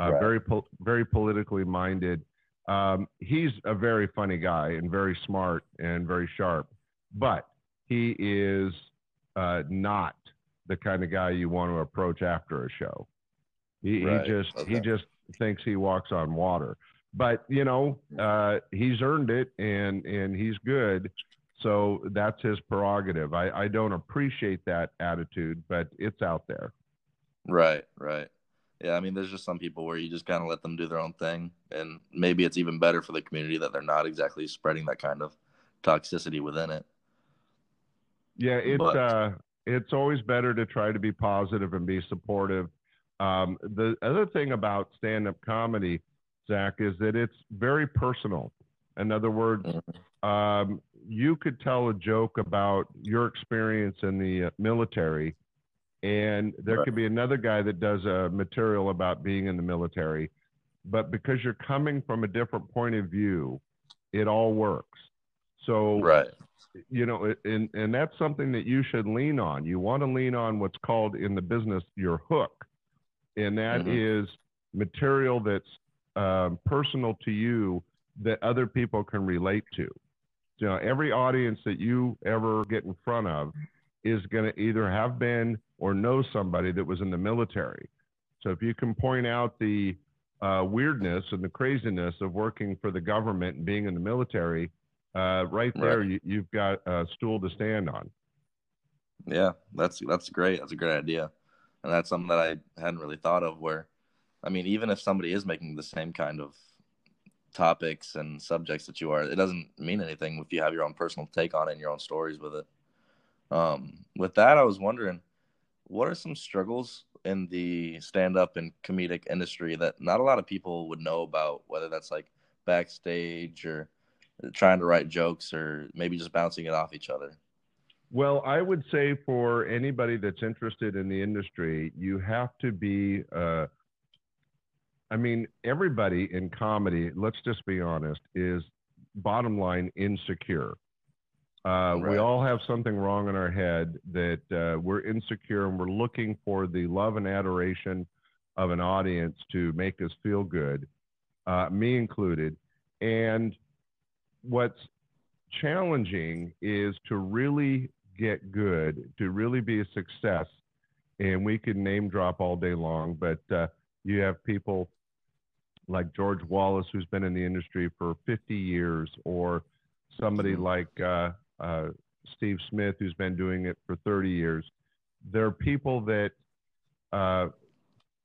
uh, 0.00 0.12
right. 0.12 0.20
very 0.20 0.40
po- 0.40 0.66
very 0.80 1.04
politically 1.04 1.64
minded. 1.64 2.22
Um, 2.68 3.08
he's 3.18 3.50
a 3.64 3.74
very 3.74 4.08
funny 4.14 4.38
guy 4.38 4.70
and 4.70 4.90
very 4.90 5.16
smart 5.26 5.64
and 5.78 6.06
very 6.06 6.28
sharp, 6.36 6.68
but 7.14 7.46
he 7.86 8.14
is 8.18 8.72
uh, 9.34 9.62
not 9.68 10.14
the 10.66 10.76
kind 10.76 11.02
of 11.02 11.10
guy 11.10 11.30
you 11.30 11.48
want 11.48 11.70
to 11.72 11.78
approach 11.78 12.22
after 12.22 12.64
a 12.64 12.68
show. 12.78 13.06
He, 13.82 14.04
right. 14.04 14.22
he 14.22 14.28
just 14.28 14.56
okay. 14.56 14.74
he 14.74 14.80
just 14.80 15.04
thinks 15.38 15.62
he 15.64 15.76
walks 15.76 16.12
on 16.12 16.34
water. 16.34 16.76
But 17.14 17.44
you 17.48 17.64
know, 17.64 17.98
uh, 18.18 18.60
he's 18.70 19.02
earned 19.02 19.30
it, 19.30 19.52
and 19.58 20.04
and 20.04 20.36
he's 20.36 20.56
good. 20.58 21.10
So 21.62 22.00
that's 22.12 22.40
his 22.42 22.58
prerogative. 22.60 23.34
I, 23.34 23.50
I 23.50 23.68
don't 23.68 23.92
appreciate 23.92 24.64
that 24.64 24.92
attitude, 24.98 25.62
but 25.68 25.88
it's 25.98 26.22
out 26.22 26.44
there. 26.46 26.72
Right, 27.46 27.84
right. 27.98 28.28
Yeah, 28.82 28.92
I 28.92 29.00
mean, 29.00 29.12
there's 29.12 29.30
just 29.30 29.44
some 29.44 29.58
people 29.58 29.84
where 29.84 29.98
you 29.98 30.08
just 30.08 30.24
kind 30.24 30.42
of 30.42 30.48
let 30.48 30.62
them 30.62 30.74
do 30.74 30.88
their 30.88 30.98
own 30.98 31.12
thing, 31.12 31.50
and 31.70 32.00
maybe 32.14 32.44
it's 32.44 32.56
even 32.56 32.78
better 32.78 33.02
for 33.02 33.12
the 33.12 33.20
community 33.20 33.58
that 33.58 33.72
they're 33.72 33.82
not 33.82 34.06
exactly 34.06 34.46
spreading 34.46 34.86
that 34.86 34.98
kind 34.98 35.20
of 35.20 35.36
toxicity 35.82 36.40
within 36.40 36.70
it. 36.70 36.86
Yeah, 38.38 38.56
it's 38.56 38.78
but, 38.78 38.96
uh, 38.96 39.30
it's 39.66 39.92
always 39.92 40.22
better 40.22 40.54
to 40.54 40.64
try 40.64 40.92
to 40.92 40.98
be 40.98 41.12
positive 41.12 41.74
and 41.74 41.84
be 41.84 42.00
supportive. 42.08 42.70
Um, 43.20 43.58
the 43.62 43.96
other 44.02 44.26
thing 44.26 44.52
about 44.52 44.88
stand-up 44.96 45.36
comedy, 45.44 46.00
Zach, 46.48 46.74
is 46.78 46.94
that 46.98 47.14
it's 47.14 47.36
very 47.52 47.86
personal. 47.86 48.50
In 48.98 49.12
other 49.12 49.30
words, 49.30 49.66
mm-hmm. 49.66 50.28
um, 50.28 50.80
you 51.06 51.36
could 51.36 51.60
tell 51.60 51.88
a 51.88 51.94
joke 51.94 52.38
about 52.38 52.86
your 53.02 53.26
experience 53.26 53.96
in 54.02 54.18
the 54.18 54.46
uh, 54.46 54.50
military, 54.58 55.34
and 56.02 56.54
there 56.64 56.78
right. 56.78 56.84
could 56.84 56.94
be 56.94 57.06
another 57.06 57.36
guy 57.36 57.62
that 57.62 57.78
does 57.78 58.04
a 58.04 58.30
material 58.30 58.90
about 58.90 59.22
being 59.22 59.46
in 59.46 59.56
the 59.56 59.62
military, 59.62 60.30
but 60.86 61.10
because 61.10 61.38
you're 61.44 61.54
coming 61.54 62.02
from 62.06 62.24
a 62.24 62.28
different 62.28 62.68
point 62.70 62.94
of 62.94 63.06
view, 63.06 63.60
it 64.12 64.26
all 64.26 64.54
works. 64.54 64.98
So, 65.66 66.00
right 66.00 66.26
you 66.90 67.06
know, 67.06 67.34
and 67.44 67.68
and 67.74 67.92
that's 67.92 68.16
something 68.18 68.52
that 68.52 68.66
you 68.66 68.82
should 68.90 69.06
lean 69.06 69.40
on. 69.40 69.64
You 69.64 69.78
want 69.78 70.02
to 70.02 70.06
lean 70.06 70.34
on 70.34 70.58
what's 70.58 70.78
called 70.84 71.16
in 71.16 71.34
the 71.34 71.42
business 71.42 71.82
your 71.96 72.22
hook, 72.28 72.64
and 73.36 73.56
that 73.58 73.80
mm-hmm. 73.80 74.24
is 74.24 74.28
material 74.74 75.40
that's 75.40 75.64
um, 76.16 76.58
personal 76.66 77.16
to 77.24 77.30
you 77.30 77.82
that 78.22 78.42
other 78.42 78.66
people 78.66 79.02
can 79.04 79.24
relate 79.24 79.64
to. 79.76 79.88
You 80.58 80.68
know, 80.68 80.76
every 80.76 81.10
audience 81.10 81.58
that 81.64 81.80
you 81.80 82.18
ever 82.26 82.64
get 82.66 82.84
in 82.84 82.94
front 83.04 83.26
of 83.26 83.52
is 84.04 84.20
going 84.26 84.52
to 84.52 84.60
either 84.60 84.90
have 84.90 85.18
been 85.18 85.58
or 85.78 85.94
know 85.94 86.22
somebody 86.32 86.72
that 86.72 86.84
was 86.84 87.00
in 87.00 87.10
the 87.10 87.18
military. 87.18 87.88
So 88.42 88.50
if 88.50 88.62
you 88.62 88.74
can 88.74 88.94
point 88.94 89.26
out 89.26 89.58
the 89.58 89.96
uh, 90.42 90.64
weirdness 90.64 91.24
and 91.32 91.42
the 91.42 91.48
craziness 91.48 92.14
of 92.20 92.32
working 92.32 92.76
for 92.80 92.90
the 92.90 93.00
government 93.00 93.58
and 93.58 93.66
being 93.66 93.86
in 93.86 93.94
the 93.94 94.00
military, 94.00 94.70
uh, 95.14 95.44
right 95.50 95.72
there, 95.74 96.00
right. 96.00 96.20
You, 96.24 96.38
have 96.38 96.50
got 96.50 96.86
a 96.86 97.06
stool 97.16 97.40
to 97.40 97.50
stand 97.50 97.90
on. 97.90 98.10
Yeah, 99.26 99.52
that's 99.74 100.00
that's 100.06 100.30
great. 100.30 100.60
That's 100.60 100.72
a 100.72 100.76
great 100.76 100.96
idea, 100.96 101.30
and 101.82 101.92
that's 101.92 102.08
something 102.08 102.28
that 102.28 102.38
I 102.38 102.80
hadn't 102.80 103.00
really 103.00 103.16
thought 103.16 103.42
of. 103.42 103.60
Where, 103.60 103.86
I 104.42 104.48
mean, 104.48 104.66
even 104.66 104.90
if 104.90 105.00
somebody 105.00 105.32
is 105.32 105.46
making 105.46 105.76
the 105.76 105.82
same 105.82 106.12
kind 106.12 106.40
of 106.40 106.54
topics 107.52 108.14
and 108.14 108.40
subjects 108.40 108.86
that 108.86 109.00
you 109.00 109.10
are, 109.12 109.22
it 109.22 109.36
doesn't 109.36 109.70
mean 109.78 110.00
anything 110.00 110.38
if 110.38 110.52
you 110.52 110.62
have 110.62 110.72
your 110.72 110.84
own 110.84 110.94
personal 110.94 111.28
take 111.32 111.54
on 111.54 111.68
it 111.68 111.72
and 111.72 111.80
your 111.80 111.90
own 111.90 111.98
stories 111.98 112.38
with 112.38 112.54
it. 112.54 112.66
Um, 113.50 114.04
with 114.16 114.34
that, 114.34 114.58
I 114.58 114.62
was 114.62 114.78
wondering, 114.78 115.20
what 115.84 116.08
are 116.08 116.14
some 116.14 116.36
struggles 116.36 117.04
in 117.24 117.48
the 117.48 118.00
stand-up 118.00 118.56
and 118.56 118.72
comedic 118.84 119.24
industry 119.28 119.74
that 119.76 120.00
not 120.00 120.20
a 120.20 120.22
lot 120.22 120.38
of 120.38 120.46
people 120.46 120.88
would 120.88 121.00
know 121.00 121.22
about, 121.22 121.62
whether 121.66 121.88
that's 121.88 122.10
like 122.10 122.30
backstage 122.64 123.66
or 123.66 123.88
trying 124.54 124.78
to 124.78 124.84
write 124.84 125.08
jokes 125.08 125.52
or 125.52 125.88
maybe 125.92 126.16
just 126.16 126.32
bouncing 126.32 126.66
it 126.66 126.72
off 126.72 126.94
each 126.94 127.10
other? 127.10 127.32
Well, 128.12 128.42
I 128.44 128.60
would 128.60 128.82
say 128.90 129.16
for 129.24 129.66
anybody 129.66 130.16
that's 130.16 130.42
interested 130.42 130.96
in 130.96 131.08
the 131.08 131.22
industry, 131.22 131.92
you 131.96 132.18
have 132.18 132.50
to 132.60 132.72
be. 132.72 133.22
Uh, 133.34 133.66
I 135.12 135.16
mean, 135.16 135.46
everybody 135.64 136.28
in 136.32 136.50
comedy, 136.50 137.10
let's 137.16 137.36
just 137.44 137.64
be 137.66 137.80
honest, 137.80 138.20
is 138.34 138.62
bottom 139.16 139.58
line 139.58 139.90
insecure. 139.96 140.74
Uh, 141.64 141.68
right. 141.68 142.12
We 142.12 142.16
all 142.18 142.42
have 142.42 142.58
something 142.66 142.96
wrong 142.96 143.28
in 143.28 143.36
our 143.36 143.50
head 143.50 143.98
that 144.12 144.40
uh, 144.50 144.80
we're 144.80 145.02
insecure 145.02 145.66
and 145.66 145.78
we're 145.78 145.90
looking 145.90 146.38
for 146.44 146.66
the 146.66 146.86
love 146.86 147.16
and 147.16 147.26
adoration 147.28 148.06
of 148.56 148.70
an 148.70 148.80
audience 148.80 149.36
to 149.52 149.72
make 149.72 150.00
us 150.00 150.10
feel 150.22 150.42
good, 150.42 150.86
uh, 151.46 151.68
me 151.70 151.98
included. 151.98 152.56
And 153.00 153.54
what's 154.42 154.78
challenging 155.60 156.52
is 156.62 156.94
to 157.08 157.16
really 157.16 157.90
get 158.18 158.52
good, 158.52 159.12
to 159.18 159.30
really 159.30 159.60
be 159.60 159.80
a 159.80 159.84
success. 159.94 160.46
And 161.18 161.44
we 161.44 161.58
can 161.58 161.82
name 161.82 162.08
drop 162.08 162.40
all 162.40 162.56
day 162.56 162.74
long, 162.74 163.14
but 163.14 163.40
uh, 163.54 163.66
you 164.04 164.20
have 164.20 164.42
people 164.44 164.88
like 165.88 166.14
George 166.14 166.42
Wallace, 166.48 166.86
who's 166.92 167.04
been 167.06 167.24
in 167.24 167.34
the 167.34 167.44
industry 167.44 167.90
for 167.98 168.14
50 168.24 168.54
years, 168.54 169.10
or 169.24 169.64
somebody 170.18 170.52
mm-hmm. 170.52 170.62
like 170.62 171.00
uh, 171.00 171.30
uh, 171.58 171.88
Steve 172.36 172.58
Smith, 172.70 172.96
who's 172.98 173.14
been 173.14 173.36
doing 173.36 173.66
it 173.66 173.76
for 173.86 173.96
30 173.96 174.30
years. 174.30 174.64
There 175.32 175.44
are 175.44 175.50
people 175.50 176.00
that 176.02 176.30
uh, 177.12 177.48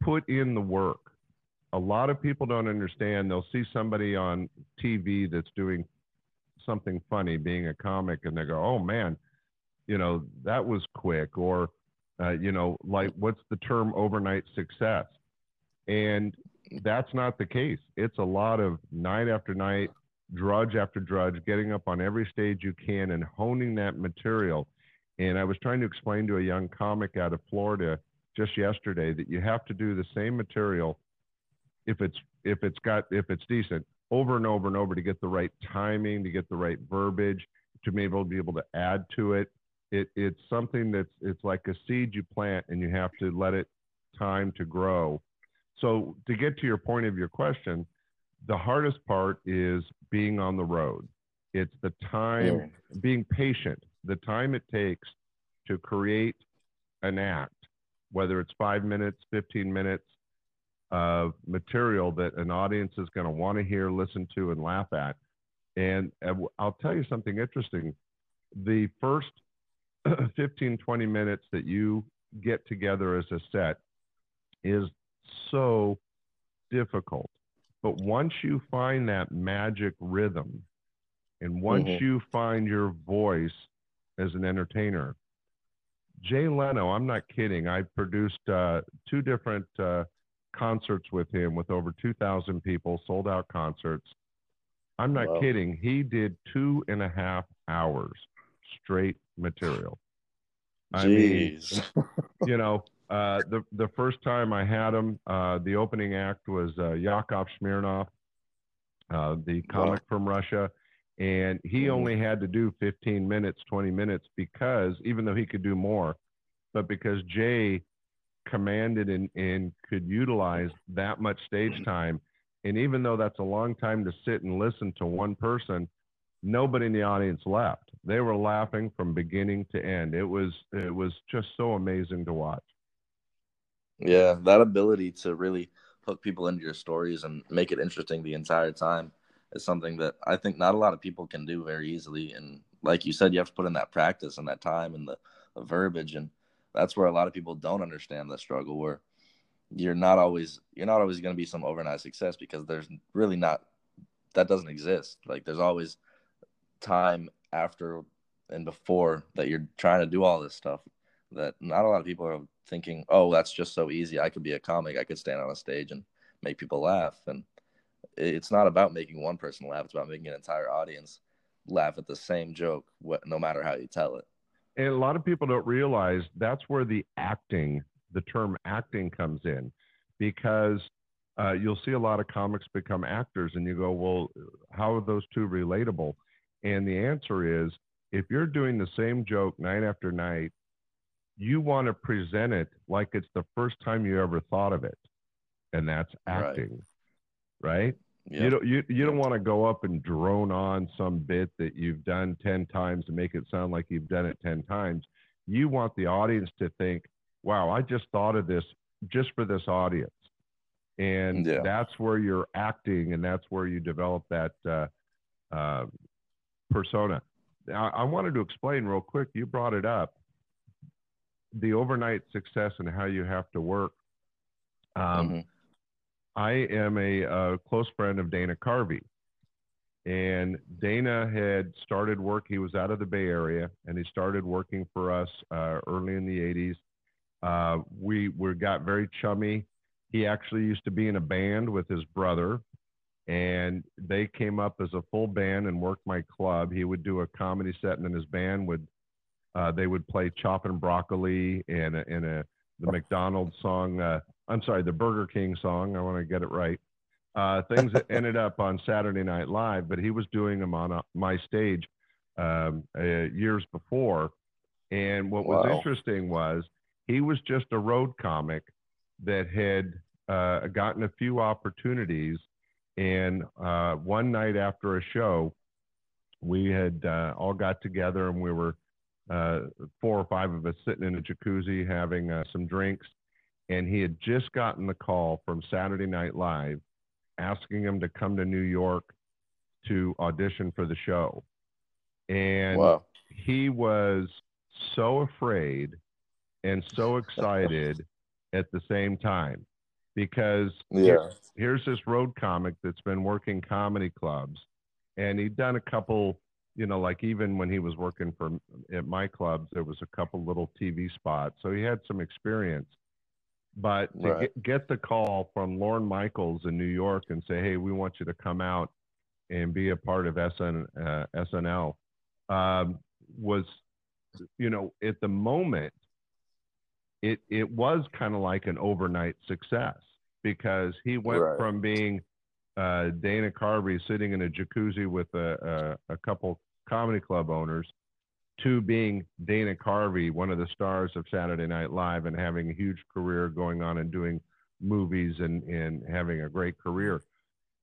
put 0.01 0.27
in 0.29 0.53
the 0.53 0.61
work. 0.61 0.99
A 1.73 1.79
lot 1.79 2.09
of 2.09 2.21
people 2.21 2.45
don't 2.45 2.67
understand. 2.67 3.29
They'll 3.29 3.45
see 3.51 3.63
somebody 3.73 4.15
on 4.15 4.47
TV 4.81 5.29
that's 5.29 5.49
doing 5.55 5.83
something 6.65 7.01
funny 7.09 7.37
being 7.37 7.67
a 7.67 7.73
comic 7.73 8.19
and 8.23 8.37
they 8.37 8.45
go, 8.45 8.63
oh 8.63 8.79
man, 8.79 9.17
you 9.87 9.97
know, 9.97 10.23
that 10.43 10.65
was 10.65 10.81
quick. 10.95 11.37
Or, 11.37 11.69
uh, 12.21 12.31
you 12.31 12.51
know, 12.51 12.77
like 12.83 13.11
what's 13.17 13.41
the 13.49 13.57
term 13.57 13.93
overnight 13.95 14.43
success? 14.55 15.05
And 15.87 16.33
that's 16.83 17.13
not 17.13 17.37
the 17.37 17.45
case. 17.45 17.79
It's 17.95 18.17
a 18.17 18.23
lot 18.23 18.59
of 18.59 18.79
night 18.91 19.27
after 19.27 19.53
night, 19.53 19.91
drudge 20.33 20.75
after 20.75 20.99
drudge, 20.99 21.35
getting 21.45 21.71
up 21.71 21.87
on 21.87 22.01
every 22.01 22.27
stage 22.31 22.59
you 22.63 22.73
can 22.73 23.11
and 23.11 23.23
honing 23.23 23.75
that 23.75 23.97
material. 23.97 24.67
And 25.19 25.37
I 25.37 25.43
was 25.43 25.57
trying 25.61 25.79
to 25.81 25.85
explain 25.85 26.27
to 26.27 26.37
a 26.37 26.41
young 26.41 26.67
comic 26.69 27.17
out 27.17 27.33
of 27.33 27.39
Florida 27.49 27.99
just 28.35 28.57
yesterday 28.57 29.13
that 29.13 29.29
you 29.29 29.39
have 29.39 29.65
to 29.65 29.73
do 29.73 29.95
the 29.95 30.03
same 30.13 30.35
material 30.35 30.99
if 31.85 32.01
it's 32.01 32.17
if 32.43 32.63
it's 32.63 32.77
got 32.79 33.05
if 33.11 33.29
it's 33.29 33.43
decent 33.47 33.85
over 34.11 34.37
and 34.37 34.45
over 34.45 34.67
and 34.67 34.77
over 34.77 34.93
to 34.95 35.01
get 35.01 35.19
the 35.21 35.27
right 35.27 35.51
timing, 35.71 36.23
to 36.23 36.29
get 36.29 36.47
the 36.49 36.55
right 36.55 36.77
verbiage, 36.89 37.45
to 37.83 37.91
be 37.91 38.03
able 38.03 38.23
to 38.23 38.29
be 38.29 38.37
able 38.37 38.53
to 38.53 38.63
add 38.73 39.05
to 39.15 39.33
it. 39.33 39.49
It 39.91 40.09
it's 40.15 40.39
something 40.49 40.91
that's 40.91 41.09
it's 41.21 41.43
like 41.43 41.61
a 41.67 41.75
seed 41.87 42.13
you 42.13 42.23
plant 42.23 42.65
and 42.69 42.81
you 42.81 42.89
have 42.89 43.11
to 43.19 43.31
let 43.37 43.53
it 43.53 43.67
time 44.17 44.53
to 44.57 44.65
grow. 44.65 45.21
So 45.79 46.15
to 46.27 46.35
get 46.35 46.57
to 46.59 46.67
your 46.67 46.77
point 46.77 47.05
of 47.05 47.17
your 47.17 47.27
question, 47.27 47.85
the 48.47 48.57
hardest 48.57 49.03
part 49.05 49.39
is 49.45 49.83
being 50.09 50.39
on 50.39 50.57
the 50.57 50.63
road. 50.63 51.07
It's 51.53 51.73
the 51.81 51.93
time, 52.11 52.59
yeah. 52.59 52.99
being 53.01 53.23
patient, 53.25 53.81
the 54.03 54.15
time 54.17 54.55
it 54.55 54.63
takes 54.71 55.07
to 55.67 55.77
create 55.77 56.35
an 57.01 57.17
act, 57.17 57.53
whether 58.11 58.39
it's 58.39 58.51
five 58.57 58.83
minutes, 58.83 59.17
15 59.31 59.71
minutes, 59.71 60.03
of 60.91 61.33
material 61.47 62.11
that 62.11 62.37
an 62.37 62.51
audience 62.51 62.93
is 62.97 63.09
going 63.09 63.25
to 63.25 63.31
want 63.31 63.57
to 63.57 63.63
hear, 63.63 63.89
listen 63.89 64.27
to, 64.35 64.51
and 64.51 64.61
laugh 64.61 64.87
at. 64.93 65.15
And 65.75 66.11
uh, 66.25 66.33
I'll 66.59 66.77
tell 66.81 66.95
you 66.95 67.03
something 67.09 67.37
interesting. 67.37 67.93
The 68.63 68.87
first 69.01 69.31
15, 70.35 70.77
20 70.77 71.05
minutes 71.05 71.43
that 71.51 71.65
you 71.65 72.03
get 72.43 72.65
together 72.67 73.17
as 73.17 73.25
a 73.31 73.39
set 73.51 73.77
is 74.63 74.83
so 75.51 75.97
difficult. 76.71 77.29
But 77.81 78.01
once 78.01 78.33
you 78.43 78.61
find 78.71 79.07
that 79.09 79.31
magic 79.31 79.93
rhythm, 79.99 80.63
and 81.41 81.61
once 81.61 81.87
mm-hmm. 81.87 82.03
you 82.03 82.21
find 82.31 82.67
your 82.67 82.95
voice 83.05 83.51
as 84.17 84.33
an 84.33 84.45
entertainer, 84.45 85.15
Jay 86.23 86.47
Leno, 86.47 86.89
I'm 86.89 87.05
not 87.05 87.23
kidding. 87.33 87.67
I 87.67 87.83
produced 87.95 88.49
uh, 88.49 88.81
two 89.07 89.21
different 89.21 89.67
uh, 89.77 90.05
concerts 90.55 91.11
with 91.11 91.31
him 91.31 91.53
with 91.53 91.69
over 91.69 91.93
2,000 92.01 92.63
people, 92.63 93.01
sold 93.05 93.27
out 93.27 93.47
concerts. 93.49 94.07
I'm 94.97 95.13
not 95.13 95.27
wow. 95.27 95.39
kidding. 95.41 95.77
He 95.79 96.01
did 96.03 96.35
two 96.53 96.83
and 96.87 97.03
a 97.03 97.09
half 97.09 97.45
hours 97.67 98.13
straight 98.82 99.17
material. 99.38 99.97
I 100.93 101.06
Jeez. 101.06 101.82
mean, 101.95 102.06
you 102.47 102.58
know, 102.58 102.84
uh, 103.10 103.39
the 103.49 103.63
the 103.73 103.88
first 103.95 104.21
time 104.23 104.54
I 104.54 104.65
had 104.65 104.93
him, 104.93 105.19
uh, 105.28 105.60
the 105.60 105.75
opening 105.75 106.15
act 106.15 106.47
was 106.47 106.71
uh, 106.80 106.93
Yakov 106.93 107.47
Smirnoff, 107.62 108.08
uh, 109.13 109.36
the 109.45 109.62
comic 109.63 110.01
wow. 110.01 110.06
from 110.10 110.28
Russia, 110.28 110.71
and 111.17 111.60
he 111.63 111.84
mm-hmm. 111.84 111.91
only 111.91 112.19
had 112.19 112.39
to 112.41 112.47
do 112.47 112.73
15 112.80 113.28
minutes, 113.28 113.62
20 113.69 113.91
minutes 113.91 114.25
because 114.36 114.93
even 115.04 115.25
though 115.25 115.36
he 115.36 115.45
could 115.45 115.63
do 115.63 115.75
more, 115.75 116.15
but 116.73 116.88
because 116.88 117.21
Jay 117.23 117.82
commanded 118.47 119.10
and, 119.10 119.30
and 119.36 119.71
could 119.89 120.08
utilize 120.08 120.69
that 120.89 121.19
much 121.19 121.38
stage 121.45 121.73
time, 121.86 122.19
and 122.63 122.78
even 122.78 123.04
though 123.04 123.15
that's 123.15 123.39
a 123.39 123.43
long 123.43 123.75
time 123.75 124.04
to 124.04 124.12
sit 124.25 124.41
and 124.41 124.60
listen 124.60 124.93
to 124.97 125.06
one 125.06 125.36
person, 125.36 125.88
nobody 126.41 126.88
in 126.88 126.93
the 126.93 127.04
audience 127.04 127.41
left. 127.45 127.84
They 128.05 128.19
were 128.21 128.35
laughing 128.35 128.91
from 128.95 129.13
beginning 129.13 129.65
to 129.71 129.83
end. 129.83 130.13
It 130.13 130.23
was 130.23 130.53
it 130.73 130.93
was 130.93 131.11
just 131.29 131.47
so 131.57 131.73
amazing 131.73 132.25
to 132.25 132.33
watch. 132.33 132.63
Yeah, 133.99 134.35
that 134.43 134.61
ability 134.61 135.11
to 135.23 135.35
really 135.35 135.71
hook 136.05 136.21
people 136.21 136.47
into 136.47 136.61
your 136.63 136.73
stories 136.73 137.23
and 137.23 137.43
make 137.49 137.71
it 137.71 137.79
interesting 137.79 138.21
the 138.21 138.33
entire 138.33 138.71
time 138.71 139.11
is 139.53 139.65
something 139.65 139.97
that 139.97 140.15
I 140.25 140.35
think 140.35 140.57
not 140.57 140.75
a 140.75 140.77
lot 140.77 140.93
of 140.93 141.01
people 141.01 141.25
can 141.27 141.45
do 141.45 141.63
very 141.63 141.89
easily. 141.89 142.33
And 142.33 142.61
like 142.83 143.05
you 143.05 143.13
said, 143.13 143.33
you 143.33 143.39
have 143.39 143.47
to 143.47 143.53
put 143.53 143.65
in 143.65 143.73
that 143.73 143.91
practice 143.91 144.37
and 144.37 144.47
that 144.47 144.61
time 144.61 144.93
and 144.93 145.07
the, 145.07 145.17
the 145.55 145.63
verbiage, 145.63 146.15
and 146.15 146.29
that's 146.73 146.95
where 146.95 147.07
a 147.07 147.11
lot 147.11 147.27
of 147.27 147.33
people 147.33 147.55
don't 147.55 147.81
understand 147.81 148.29
the 148.29 148.37
struggle. 148.37 148.77
Where 148.77 149.01
you're 149.71 149.95
not 149.95 150.19
always 150.19 150.59
you're 150.75 150.85
not 150.85 151.01
always 151.01 151.21
going 151.21 151.33
to 151.33 151.37
be 151.37 151.45
some 151.45 151.63
overnight 151.63 152.01
success 152.01 152.35
because 152.35 152.65
there's 152.65 152.87
really 153.13 153.37
not 153.37 153.61
that 154.35 154.47
doesn't 154.47 154.69
exist. 154.69 155.17
Like 155.25 155.45
there's 155.45 155.59
always 155.59 155.97
time 156.81 157.29
after 157.53 158.01
and 158.49 158.65
before 158.65 159.23
that 159.36 159.47
you're 159.47 159.65
trying 159.77 160.01
to 160.01 160.05
do 160.05 160.23
all 160.23 160.39
this 160.39 160.55
stuff 160.55 160.81
that 161.31 161.55
not 161.60 161.86
a 161.86 161.88
lot 161.88 161.99
of 161.99 162.05
people 162.05 162.25
are 162.25 162.39
thinking, 162.67 163.05
oh, 163.10 163.31
that's 163.31 163.53
just 163.53 163.73
so 163.73 163.91
easy. 163.91 164.19
I 164.19 164.29
could 164.29 164.43
be 164.43 164.53
a 164.53 164.60
comic. 164.60 164.97
I 164.97 165.03
could 165.03 165.19
stand 165.19 165.41
on 165.41 165.51
a 165.51 165.55
stage 165.55 165.91
and 165.91 166.03
make 166.41 166.58
people 166.58 166.81
laugh. 166.81 167.19
And 167.27 167.43
it's 168.17 168.51
not 168.51 168.67
about 168.67 168.93
making 168.93 169.21
one 169.21 169.38
person 169.38 169.67
laugh. 169.67 169.86
It's 169.86 169.93
about 169.93 170.10
making 170.10 170.27
an 170.27 170.34
entire 170.34 170.69
audience 170.69 171.19
laugh 171.67 171.97
at 171.97 172.08
the 172.08 172.15
same 172.15 172.53
joke, 172.53 172.86
no 173.25 173.39
matter 173.39 173.63
how 173.63 173.75
you 173.75 173.88
tell 173.88 174.15
it. 174.15 174.25
And 174.77 174.88
a 174.88 174.97
lot 174.97 175.15
of 175.15 175.23
people 175.23 175.47
don't 175.47 175.65
realize 175.65 176.21
that's 176.36 176.63
where 176.67 176.86
the 176.86 177.05
acting, 177.17 177.84
the 178.12 178.21
term 178.21 178.58
acting 178.65 179.10
comes 179.10 179.41
in, 179.45 179.71
because 180.19 180.79
uh, 181.39 181.53
you'll 181.53 181.79
see 181.86 181.91
a 181.91 181.99
lot 181.99 182.19
of 182.19 182.27
comics 182.27 182.65
become 182.73 183.03
actors, 183.03 183.53
and 183.55 183.65
you 183.65 183.75
go, 183.75 183.91
well, 183.91 184.31
how 184.69 184.95
are 184.95 185.01
those 185.01 185.23
two 185.34 185.47
relatable? 185.47 186.15
And 186.65 186.86
the 186.86 186.97
answer 186.97 187.63
is, 187.65 187.71
if 188.12 188.25
you're 188.30 188.45
doing 188.45 188.78
the 188.78 188.88
same 188.97 189.23
joke 189.25 189.58
night 189.58 189.84
after 189.84 190.12
night 190.12 190.51
you 191.38 191.60
want 191.62 191.88
to 191.88 191.93
present 191.93 192.54
it 192.54 192.69
like 192.88 193.10
it's 193.13 193.28
the 193.36 193.45
first 193.56 193.75
time 193.84 194.06
you 194.06 194.21
ever 194.21 194.39
thought 194.49 194.73
of 194.73 194.84
it, 194.84 194.97
and 195.73 195.88
that's 195.88 196.12
acting, 196.28 196.82
right? 197.62 197.71
right? 197.71 197.95
Yep. 198.30 198.41
You 198.41 198.49
don't 198.49 198.67
you, 198.67 198.84
you 198.89 199.06
don't 199.06 199.17
want 199.17 199.34
to 199.34 199.39
go 199.39 199.65
up 199.65 199.84
and 199.84 200.01
drone 200.01 200.51
on 200.51 200.89
some 200.97 201.19
bit 201.19 201.49
that 201.60 201.75
you've 201.75 202.04
done 202.06 202.36
10 202.41 202.65
times 202.67 203.06
to 203.06 203.12
make 203.12 203.36
it 203.36 203.43
sound 203.51 203.71
like 203.71 203.86
you've 203.89 204.08
done 204.08 204.25
it 204.25 204.38
10 204.43 204.63
times. 204.63 205.06
You 205.45 205.69
want 205.69 205.95
the 205.95 206.08
audience 206.08 206.49
to 206.58 206.71
think, 206.80 207.04
wow, 207.43 207.69
I 207.69 207.82
just 207.82 208.06
thought 208.12 208.36
of 208.36 208.47
this 208.47 208.63
just 209.10 209.30
for 209.36 209.45
this 209.45 209.62
audience. 209.67 210.10
And 210.97 211.45
yeah. 211.45 211.60
that's 211.63 211.91
where 211.99 212.17
you're 212.17 212.47
acting 212.56 213.13
and 213.13 213.23
that's 213.23 213.43
where 213.49 213.67
you 213.67 213.80
develop 213.80 214.23
that 214.32 214.54
uh, 214.67 214.88
uh, 215.56 215.86
persona. 216.71 217.21
I, 217.73 217.88
I 217.88 218.04
wanted 218.04 218.34
to 218.36 218.41
explain 218.41 218.86
real 218.86 219.01
quick. 219.01 219.30
You 219.34 219.45
brought 219.45 219.73
it 219.73 219.86
up 219.86 220.13
the 221.60 221.73
overnight 221.73 222.21
success 222.32 222.71
and 222.80 222.89
how 222.89 223.06
you 223.06 223.23
have 223.23 223.49
to 223.51 223.62
work. 223.62 223.93
Um, 224.95 225.04
mm-hmm. 225.04 225.39
I 226.36 226.51
am 226.69 226.97
a, 226.97 227.21
a, 227.21 227.58
close 227.69 227.88
friend 227.95 228.19
of 228.19 228.30
Dana 228.30 228.56
Carvey. 228.56 229.01
And 230.06 230.58
Dana 230.82 231.30
had 231.34 231.73
started 231.84 232.19
work. 232.19 232.45
He 232.47 232.58
was 232.58 232.75
out 232.75 232.91
of 232.91 232.99
the 232.99 233.06
Bay 233.06 233.25
Area 233.25 233.71
and 233.88 233.97
he 233.97 234.04
started 234.12 234.45
working 234.45 234.86
for 234.93 235.12
us 235.12 235.30
uh, 235.49 235.80
early 235.88 236.15
in 236.15 236.25
the 236.25 236.39
80s. 236.39 236.75
Uh, 237.41 237.84
we, 237.99 238.30
we 238.30 238.54
got 238.54 238.82
very 238.82 239.10
chummy. 239.21 239.65
He 240.12 240.28
actually 240.28 240.62
used 240.62 240.84
to 240.86 240.91
be 240.91 241.08
in 241.08 241.15
a 241.15 241.21
band 241.21 241.67
with 241.67 241.88
his 241.88 242.04
brother, 242.13 242.62
and 243.27 243.83
they 243.97 244.27
came 244.27 244.59
up 244.59 244.75
as 244.81 244.93
a 244.93 245.03
full 245.11 245.27
band 245.27 245.67
and 245.67 245.81
worked 245.81 246.05
my 246.05 246.21
club. 246.23 246.71
He 246.71 246.83
would 246.83 247.03
do 247.03 247.21
a 247.21 247.27
comedy 247.27 247.73
set, 247.81 247.93
and 247.93 248.05
then 248.05 248.13
his 248.13 248.25
band 248.25 248.67
would 248.67 248.85
uh, 249.55 249.71
they 249.71 249.88
would 249.88 250.07
play 250.07 250.31
chopping 250.41 250.77
broccoli 250.77 251.63
and 251.67 251.95
a, 251.95 252.03
and 252.07 252.25
a 252.25 252.45
the 252.79 252.91
McDonald's 252.91 253.55
song. 253.61 254.01
Uh, 254.01 254.19
I'm 254.47 254.61
sorry, 254.63 254.83
the 254.83 254.91
Burger 254.91 255.27
King 255.27 255.55
song. 255.61 255.95
I 255.95 256.01
want 256.01 256.17
to 256.17 256.25
get 256.25 256.41
it 256.41 256.51
right. 256.51 256.79
Uh, 257.35 257.61
things 257.73 257.91
that 257.93 258.05
ended 258.09 258.38
up 258.38 258.59
on 258.59 258.79
Saturday 258.85 259.23
Night 259.23 259.47
Live, 259.47 259.88
but 259.88 259.99
he 259.99 260.11
was 260.11 260.25
doing 260.31 260.59
them 260.59 260.73
on 260.73 260.91
a, 260.91 261.01
my 261.13 261.38
stage 261.45 261.83
um, 262.38 262.83
uh, 262.97 263.03
years 263.03 263.65
before. 263.71 264.31
And 264.91 265.31
what 265.31 265.45
wow. 265.45 265.63
was 265.63 265.77
interesting 265.77 266.29
was 266.29 266.63
he 267.07 267.21
was 267.21 267.39
just 267.47 267.65
a 267.71 267.77
road 267.77 268.17
comic 268.17 268.63
that 269.23 269.47
had 269.49 269.93
uh, 270.33 270.67
gotten 270.67 271.03
a 271.03 271.09
few 271.17 271.39
opportunities. 271.39 272.38
And 272.97 273.43
uh, 273.62 273.95
one 273.95 274.31
night 274.31 274.55
after 274.55 274.97
a 274.97 275.01
show, 275.13 275.53
we 276.41 276.69
had 276.69 277.01
uh, 277.05 277.34
all 277.38 277.53
got 277.53 277.81
together 277.81 278.29
and 278.29 278.41
we 278.41 278.51
were 278.51 278.75
uh, 279.29 279.62
four 279.99 280.19
or 280.19 280.25
five 280.25 280.51
of 280.53 280.65
us 280.65 280.75
sitting 280.86 281.03
in 281.03 281.15
a 281.15 281.21
jacuzzi 281.21 281.88
having 281.88 282.31
uh, 282.31 282.43
some 282.51 282.67
drinks. 282.67 283.08
And 283.69 283.88
he 283.88 283.99
had 283.99 284.15
just 284.21 284.51
gotten 284.51 284.86
the 284.86 284.93
call 284.93 285.41
from 285.45 285.62
Saturday 285.71 286.05
Night 286.05 286.36
Live 286.36 286.79
asking 287.38 287.84
him 287.84 287.99
to 287.99 288.08
come 288.10 288.38
to 288.38 288.45
New 288.45 288.62
York 288.62 289.03
to 289.88 290.15
audition 290.19 290.71
for 290.75 290.86
the 290.86 290.95
show. 291.05 291.43
And 292.29 292.77
wow. 292.77 293.03
he 293.27 293.69
was 293.69 294.27
so 294.95 295.21
afraid 295.21 295.95
and 296.63 296.84
so 296.95 297.17
excited 297.17 298.05
at 298.53 298.71
the 298.71 298.81
same 298.88 299.17
time 299.17 299.65
because 300.15 300.71
yeah. 300.91 301.01
here, 301.01 301.32
here's 301.56 301.86
this 301.86 301.99
road 302.08 302.36
comic 302.39 302.75
that's 302.84 303.01
been 303.01 303.23
working 303.23 303.62
comedy 303.62 304.10
clubs 304.10 304.60
and 305.17 305.39
he'd 305.39 305.56
done 305.56 305.75
a 305.75 305.82
couple 305.82 306.39
you 306.75 306.86
know, 306.86 306.99
like 306.99 307.23
even 307.23 307.58
when 307.58 307.69
he 307.69 307.80
was 307.80 307.95
working 307.95 308.34
for 308.38 308.51
at 308.93 309.08
my 309.08 309.28
clubs, 309.28 309.67
there 309.71 309.84
was 309.84 309.97
a 310.01 310.15
couple 310.15 310.43
little 310.43 310.71
TV 310.80 311.10
spots, 311.13 311.56
so 311.62 311.71
he 311.71 311.82
had 311.82 312.01
some 312.06 312.19
experience. 312.19 312.88
But 313.78 314.08
to 314.21 314.30
right. 314.30 314.39
get, 314.56 314.63
get 314.63 314.88
the 314.88 314.97
call 314.97 315.51
from 315.54 315.80
Lorne 315.80 316.06
Michaels 316.06 316.62
in 316.65 316.78
New 316.78 316.84
York 316.86 317.25
and 317.30 317.41
say, 317.47 317.62
"Hey, 317.62 317.78
we 317.78 317.91
want 317.91 318.15
you 318.19 318.25
to 318.25 318.34
come 318.34 318.62
out 318.62 318.91
and 319.49 319.73
be 319.73 319.89
a 319.89 319.95
part 319.95 320.28
of 320.28 320.36
SN, 320.36 320.86
uh, 321.01 321.25
SNL," 321.36 321.95
um, 322.49 322.99
was, 323.38 323.65
you 324.58 324.69
know, 324.69 324.93
at 325.04 325.19
the 325.21 325.28
moment, 325.28 325.93
it 327.21 327.39
it 327.49 327.69
was 327.69 328.06
kind 328.17 328.36
of 328.36 328.41
like 328.41 328.67
an 328.67 328.78
overnight 328.78 329.36
success 329.47 329.97
because 330.45 330.93
he 331.03 331.17
went 331.17 331.41
right. 331.41 331.58
from 331.58 331.81
being 331.81 332.21
uh, 332.77 333.10
Dana 333.19 333.49
Carvey 333.49 333.99
sitting 334.08 334.34
in 334.34 334.43
a 334.43 334.47
jacuzzi 334.47 335.08
with 335.08 335.25
a, 335.34 335.97
a, 336.08 336.13
a 336.13 336.17
couple 336.17 336.60
comedy 336.88 337.19
club 337.19 337.49
owners 337.49 337.88
to 338.62 338.79
being 338.79 339.25
Dana 339.45 339.73
Carvey, 339.73 340.29
one 340.29 340.51
of 340.51 340.60
the 340.60 340.67
stars 340.71 341.12
of 341.15 341.25
Saturday 341.31 341.65
Night 341.65 341.91
Live, 341.91 342.27
and 342.27 342.38
having 342.38 342.69
a 342.69 342.73
huge 342.75 342.99
career 343.12 343.49
going 343.49 343.81
on 343.81 343.97
and 343.97 344.12
doing 344.12 344.39
movies 344.79 345.34
and, 345.39 345.63
and 345.63 346.03
having 346.08 346.43
a 346.43 346.49
great 346.49 346.77
career. 346.77 347.23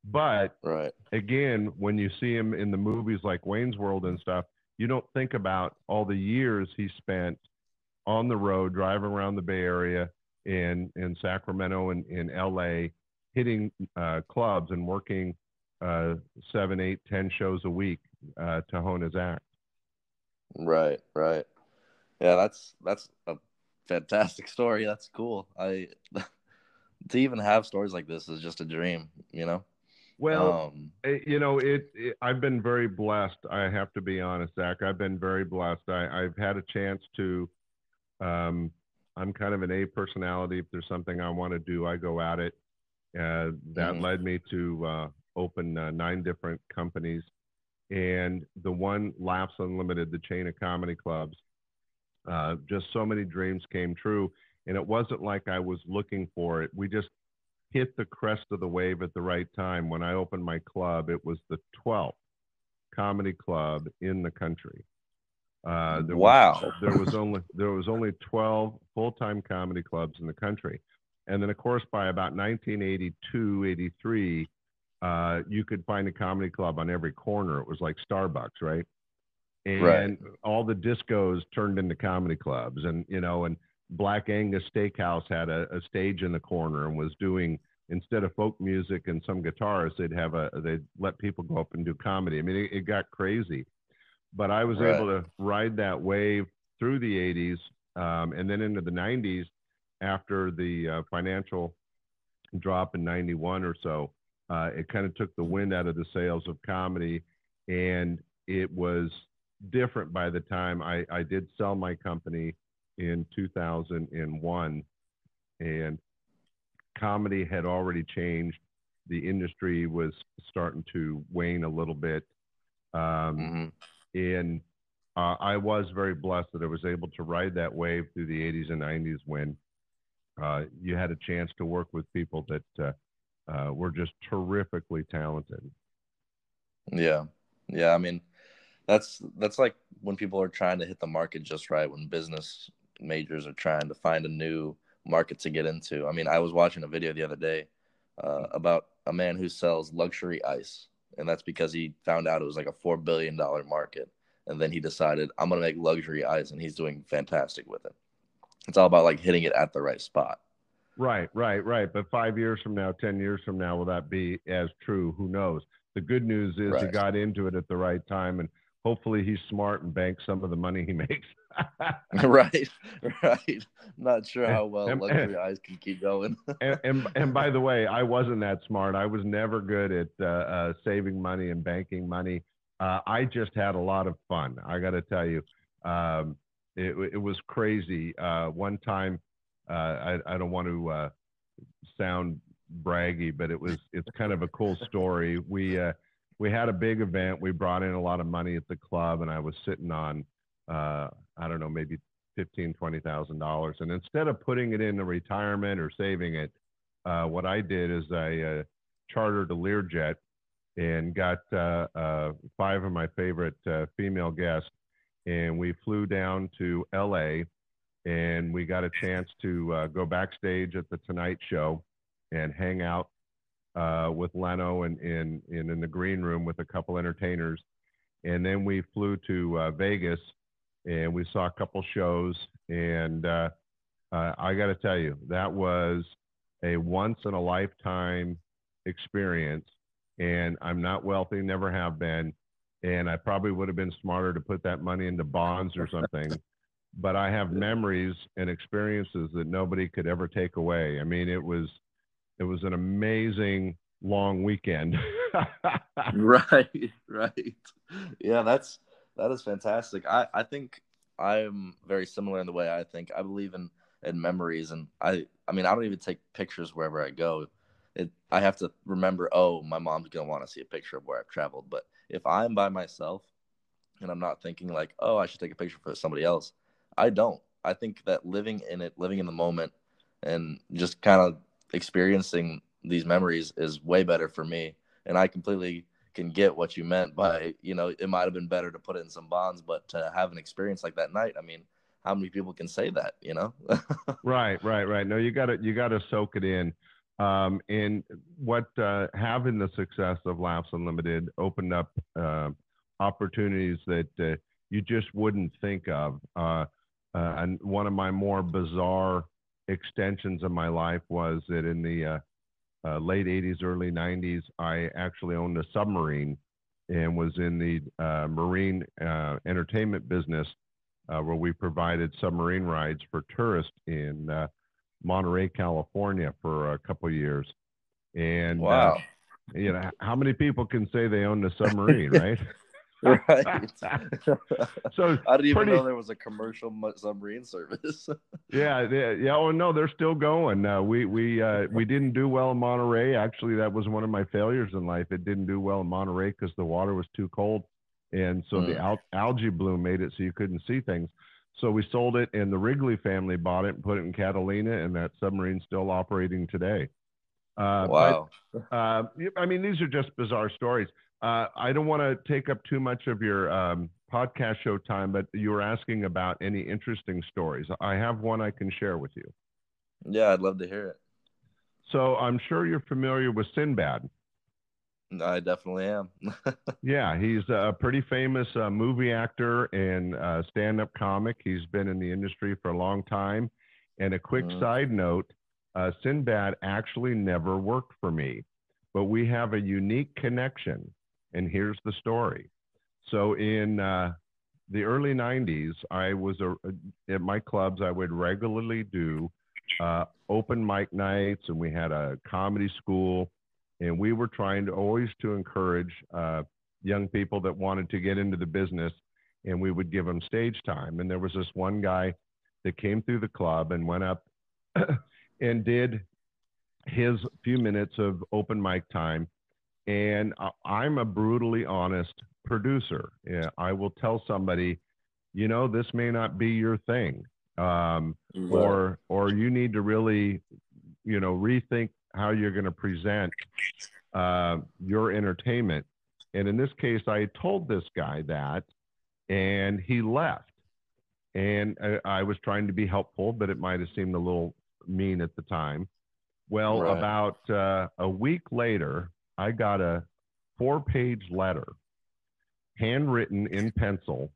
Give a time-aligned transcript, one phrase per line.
[0.04, 0.92] But right.
[1.10, 4.44] again, when you see him in the movies like Wayne's World and stuff,
[4.78, 7.38] you don't think about all the years he spent
[8.06, 10.10] on the road, driving around the Bay Area
[10.44, 12.88] in, in Sacramento and in LA,
[13.34, 15.34] hitting uh, clubs and working
[15.80, 16.14] uh,
[16.52, 18.00] seven, eight, ten shows a week
[18.40, 19.42] uh, to hone his act.
[20.56, 21.44] Right, right.
[22.20, 23.36] Yeah, that's that's a
[23.88, 24.84] fantastic story.
[24.84, 25.48] That's cool.
[25.58, 25.88] I
[27.08, 29.64] to even have stories like this is just a dream, you know.
[30.18, 33.38] Well, um, eh, you know, it, it, I've been very blessed.
[33.50, 34.82] I have to be honest, Zach.
[34.82, 35.88] I've been very blessed.
[35.88, 37.48] I, have had a chance to.
[38.20, 38.70] Um,
[39.16, 40.58] I'm kind of an A personality.
[40.58, 42.54] If there's something I want to do, I go at it.
[43.14, 44.00] Uh, that mm-hmm.
[44.00, 47.22] led me to uh, open uh, nine different companies
[47.92, 51.36] and the one Laughs Unlimited, the chain of comedy clubs,
[52.26, 54.32] Uh, just so many dreams came true.
[54.66, 56.70] And it wasn't like I was looking for it.
[56.72, 57.08] We just
[57.72, 59.90] hit the crest of the wave at the right time.
[59.90, 62.12] When I opened my club, it was the 12th
[62.94, 64.84] comedy club in the country.
[65.66, 66.58] Uh, there wow.
[66.62, 70.80] Was, there was only there was only 12 full-time comedy clubs in the country.
[71.28, 74.48] And then of course by about 1982, 83,
[75.02, 77.60] uh, you could find a comedy club on every corner.
[77.60, 78.84] It was like Starbucks, right?
[79.64, 80.18] And right.
[80.42, 83.56] all the discos turned into comedy clubs and you know and
[83.90, 88.34] Black Angus Steakhouse had a, a stage in the corner and was doing instead of
[88.34, 91.94] folk music and some guitars, they'd have a they'd let people go up and do
[91.94, 92.38] comedy.
[92.38, 93.66] I mean, it, it got crazy,
[94.34, 94.94] but I was right.
[94.94, 96.46] able to ride that wave
[96.78, 97.58] through the '80s
[97.96, 99.44] um, and then into the '90s
[100.00, 101.74] after the uh, financial
[102.58, 104.10] drop in '91 or so.
[104.50, 107.22] Uh, it kind of took the wind out of the sails of comedy,
[107.68, 109.10] and it was
[109.70, 112.54] different by the time I, I did sell my company
[112.98, 114.84] in 2001
[115.60, 115.98] and
[116.98, 118.58] comedy had already changed
[119.08, 120.12] the industry was
[120.50, 122.24] starting to wane a little bit
[122.94, 123.64] um, mm-hmm.
[124.14, 124.60] And
[125.16, 128.40] uh, i was very blessed that i was able to ride that wave through the
[128.40, 129.56] 80s and 90s when
[130.42, 132.92] uh, you had a chance to work with people that uh,
[133.52, 135.60] uh were just terrifically talented.
[136.90, 137.24] Yeah.
[137.68, 138.20] Yeah i mean
[138.86, 142.70] that's that's like when people are trying to hit the market just right when business
[143.00, 146.06] majors are trying to find a new market to get into.
[146.06, 147.68] I mean, I was watching a video the other day
[148.22, 152.46] uh, about a man who sells luxury ice, and that's because he found out it
[152.46, 154.10] was like a four billion dollar market,
[154.46, 157.94] and then he decided I'm gonna make luxury ice, and he's doing fantastic with it.
[158.68, 160.40] It's all about like hitting it at the right spot.
[160.96, 161.92] Right, right, right.
[161.92, 165.14] But five years from now, ten years from now, will that be as true?
[165.16, 165.62] Who knows?
[165.94, 166.86] The good news is right.
[166.86, 168.48] he got into it at the right time, and
[168.84, 171.26] hopefully he's smart and banks some of the money he makes.
[172.24, 172.68] right,
[173.22, 173.66] right.
[173.98, 176.36] Not sure how well and, luxury ice can keep going.
[176.60, 178.94] and, and, and by the way, I wasn't that smart.
[178.94, 182.42] I was never good at uh, uh, saving money and banking money.
[182.80, 184.56] Uh, I just had a lot of fun.
[184.66, 185.42] I got to tell you,
[185.84, 186.36] um,
[186.74, 188.16] it, it was crazy.
[188.18, 189.20] Uh, one time,
[189.70, 191.08] uh, I, I don't want to uh,
[191.98, 192.40] sound
[192.82, 195.38] braggy, but it was it's kind of a cool story.
[195.46, 195.78] We
[196.42, 197.40] we had a big event.
[197.40, 200.24] We brought in a lot of money at the club, and I was sitting on,
[200.68, 201.98] uh, I don't know, maybe
[202.34, 203.76] fifteen, twenty thousand dollars.
[203.78, 206.50] And instead of putting it in a retirement or saving it,
[207.04, 208.62] uh, what I did is I uh,
[209.08, 210.16] chartered a Learjet
[210.76, 214.70] and got uh, uh, five of my favorite uh, female guests,
[215.26, 217.44] and we flew down to L.A.
[218.04, 221.84] and we got a chance to go backstage at the Tonight Show
[222.32, 223.10] and hang out
[223.74, 227.62] uh, with Leno and in, in, in the green room with a couple entertainers.
[228.24, 230.20] And then we flew to uh, Vegas
[230.84, 232.36] and we saw a couple shows.
[232.68, 233.50] And uh,
[234.12, 236.04] uh I got to tell you, that was
[236.64, 238.38] a once in a lifetime
[238.86, 239.64] experience.
[240.18, 242.32] And I'm not wealthy, never have been.
[242.84, 246.32] And I probably would have been smarter to put that money into bonds or something.
[246.98, 251.00] but I have memories and experiences that nobody could ever take away.
[251.00, 251.68] I mean, it was
[252.42, 254.96] it was an amazing long weekend.
[256.14, 257.54] right, right.
[258.18, 258.80] Yeah, that's
[259.16, 260.04] that is fantastic.
[260.06, 260.82] I I think
[261.20, 263.12] I'm very similar in the way I think.
[263.16, 263.70] I believe in
[264.02, 267.46] in memories, and I I mean I don't even take pictures wherever I go.
[267.94, 269.28] It I have to remember.
[269.32, 271.66] Oh, my mom's gonna want to see a picture of where I've traveled.
[271.70, 273.22] But if I'm by myself
[274.00, 276.52] and I'm not thinking like, oh, I should take a picture for somebody else,
[276.98, 277.40] I don't.
[277.64, 279.72] I think that living in it, living in the moment,
[280.24, 281.38] and just kind of
[281.72, 284.74] experiencing these memories is way better for me.
[285.06, 288.48] And I completely can get what you meant by, you know, it might have been
[288.48, 291.42] better to put in some bonds, but to have an experience like that night, I
[291.42, 291.62] mean,
[292.04, 293.54] how many people can say that, you know?
[294.24, 295.06] right, right, right.
[295.06, 296.72] No, you gotta you gotta soak it in.
[297.18, 298.02] Um, and
[298.36, 302.50] what uh, having the success of Laughs Unlimited opened up uh,
[302.98, 304.36] opportunities that uh,
[304.70, 306.20] you just wouldn't think of.
[306.34, 306.64] Uh,
[307.14, 309.24] uh, and one of my more bizarre
[309.68, 312.18] extensions of my life was that in the uh,
[312.84, 316.36] uh, late 80s, early 90s, I actually owned a submarine
[316.88, 320.46] and was in the uh, marine uh, entertainment business
[321.08, 324.46] uh, where we provided submarine rides for tourists in uh,
[325.02, 327.46] Monterey, California for a couple years.
[328.14, 328.98] And wow.
[329.54, 332.38] you know, how many people can say they owned a submarine, right?
[333.28, 333.72] right.
[334.94, 338.08] so I didn't even pretty, know there was a commercial submarine service.
[338.52, 339.34] yeah, yeah, yeah.
[339.34, 340.64] Oh no, they're still going.
[340.64, 343.16] Uh, we we uh, we didn't do well in Monterey.
[343.16, 345.06] Actually, that was one of my failures in life.
[345.10, 347.64] It didn't do well in Monterey because the water was too cold,
[348.12, 348.68] and so mm.
[348.68, 351.08] the al- algae bloom made it so you couldn't see things.
[351.58, 354.84] So we sold it, and the Wrigley family bought it and put it in Catalina,
[354.84, 356.88] and that submarine's still operating today.
[357.56, 358.28] Uh, wow.
[358.52, 359.02] But, uh,
[359.36, 360.88] I mean, these are just bizarre stories.
[361.22, 365.12] Uh, I don't want to take up too much of your um, podcast show time,
[365.12, 367.66] but you were asking about any interesting stories.
[367.80, 369.32] I have one I can share with you.
[370.04, 370.96] Yeah, I'd love to hear it.
[371.92, 374.08] So I'm sure you're familiar with Sinbad.
[375.22, 376.08] I definitely am.
[376.82, 381.36] yeah, he's a pretty famous uh, movie actor and uh, stand-up comic.
[381.44, 383.50] He's been in the industry for a long time.
[383.98, 384.60] And a quick mm-hmm.
[384.60, 385.30] side note:
[385.74, 388.42] uh, Sinbad actually never worked for me,
[388.94, 390.90] but we have a unique connection.
[391.34, 392.50] And here's the story.
[393.10, 394.12] So in uh,
[394.70, 396.54] the early 90s, I was a,
[397.12, 397.80] at my clubs.
[397.82, 399.30] I would regularly do
[399.80, 403.30] uh, open mic nights, and we had a comedy school,
[403.80, 406.42] and we were trying to always to encourage uh,
[406.82, 408.92] young people that wanted to get into the business,
[409.44, 411.00] and we would give them stage time.
[411.00, 412.14] And there was this one guy
[412.64, 414.24] that came through the club and went up
[415.40, 416.00] and did
[416.86, 419.28] his few minutes of open mic time.
[419.86, 420.32] And
[420.64, 422.14] I'm a brutally honest
[422.44, 423.12] producer.
[423.58, 424.78] I will tell somebody,
[425.34, 427.24] you know, this may not be your thing,
[427.58, 428.50] um, right.
[428.50, 430.40] or or you need to really,
[431.04, 433.32] you know, rethink how you're going to present
[434.14, 435.86] uh, your entertainment.
[436.34, 438.64] And in this case, I told this guy that,
[439.28, 440.50] and he left.
[441.34, 444.54] And I, I was trying to be helpful, but it might have seemed a little
[444.86, 445.88] mean at the time.
[446.50, 446.98] Well, right.
[446.98, 449.10] about uh, a week later,
[449.42, 450.04] I got a
[450.56, 451.66] four page letter
[452.76, 454.30] handwritten in pencil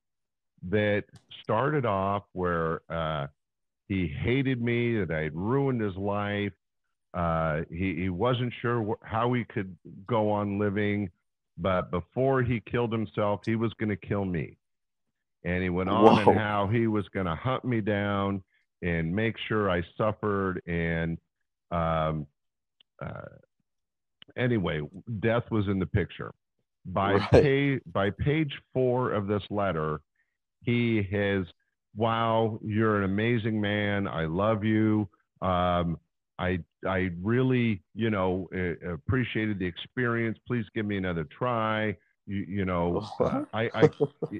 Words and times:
that 0.69 1.05
started 1.43 1.87
off 1.87 2.25
where 2.33 2.81
uh, 2.91 3.29
he 3.89 4.09
hated 4.09 4.61
me, 4.61 4.99
that 4.99 5.13
I 5.13 5.23
had 5.23 5.35
ruined 5.35 5.81
his 5.81 5.97
life. 5.97 6.53
Uh, 7.15 7.61
he, 7.71 7.95
he 7.95 8.09
wasn't 8.09 8.53
sure 8.61 8.83
wh- 8.85 9.07
how 9.07 9.33
he 9.33 9.45
could 9.45 9.77
go 10.07 10.31
on 10.31 10.59
living, 10.59 11.11
but 11.57 11.91
before 11.91 12.43
he 12.43 12.61
killed 12.61 12.93
himself, 12.93 13.41
he 13.47 13.55
was 13.55 13.73
going 13.75 13.89
to 13.89 13.97
kill 13.97 14.25
me. 14.25 14.57
And 15.45 15.63
he 15.63 15.69
went 15.69 15.89
on 15.89 16.25
Whoa. 16.25 16.31
and 16.31 16.39
how 16.39 16.67
he 16.67 16.89
was 16.89 17.07
going 17.15 17.27
to 17.27 17.37
hunt 17.37 17.65
me 17.65 17.81
down 17.81 18.43
and 18.83 19.15
make 19.15 19.37
sure 19.47 19.71
I 19.71 19.83
suffered. 19.97 20.61
And 20.67 21.19
um, 21.71 22.27
uh, 23.01 23.29
anyway, 24.37 24.81
death 25.21 25.45
was 25.51 25.67
in 25.69 25.79
the 25.79 25.87
picture. 25.87 26.33
By 26.87 27.15
right. 27.15 27.31
page 27.31 27.81
by 27.93 28.11
page 28.11 28.53
four 28.73 29.13
of 29.13 29.27
this 29.27 29.43
letter, 29.51 30.01
he 30.63 31.03
has, 31.11 31.45
"Wow, 31.97 32.61
you're 32.63 32.99
an 32.99 33.05
amazing 33.05 33.61
man. 33.61 34.07
I 34.07 34.27
love 34.27 34.63
you. 34.63 35.09
Um, 35.43 35.99
I 36.39 36.61
I 36.87 37.11
really, 37.23 37.83
you 37.95 38.11
know, 38.11 38.49
appreciated 38.89 39.59
the 39.59 39.67
experience. 39.67 40.39
Please 40.47 40.65
give 40.75 40.87
me 40.87 40.97
another 40.97 41.25
try. 41.25 41.97
You, 42.27 42.45
you 42.49 42.65
know, 42.65 43.07
I, 43.53 43.71
I 43.75 43.91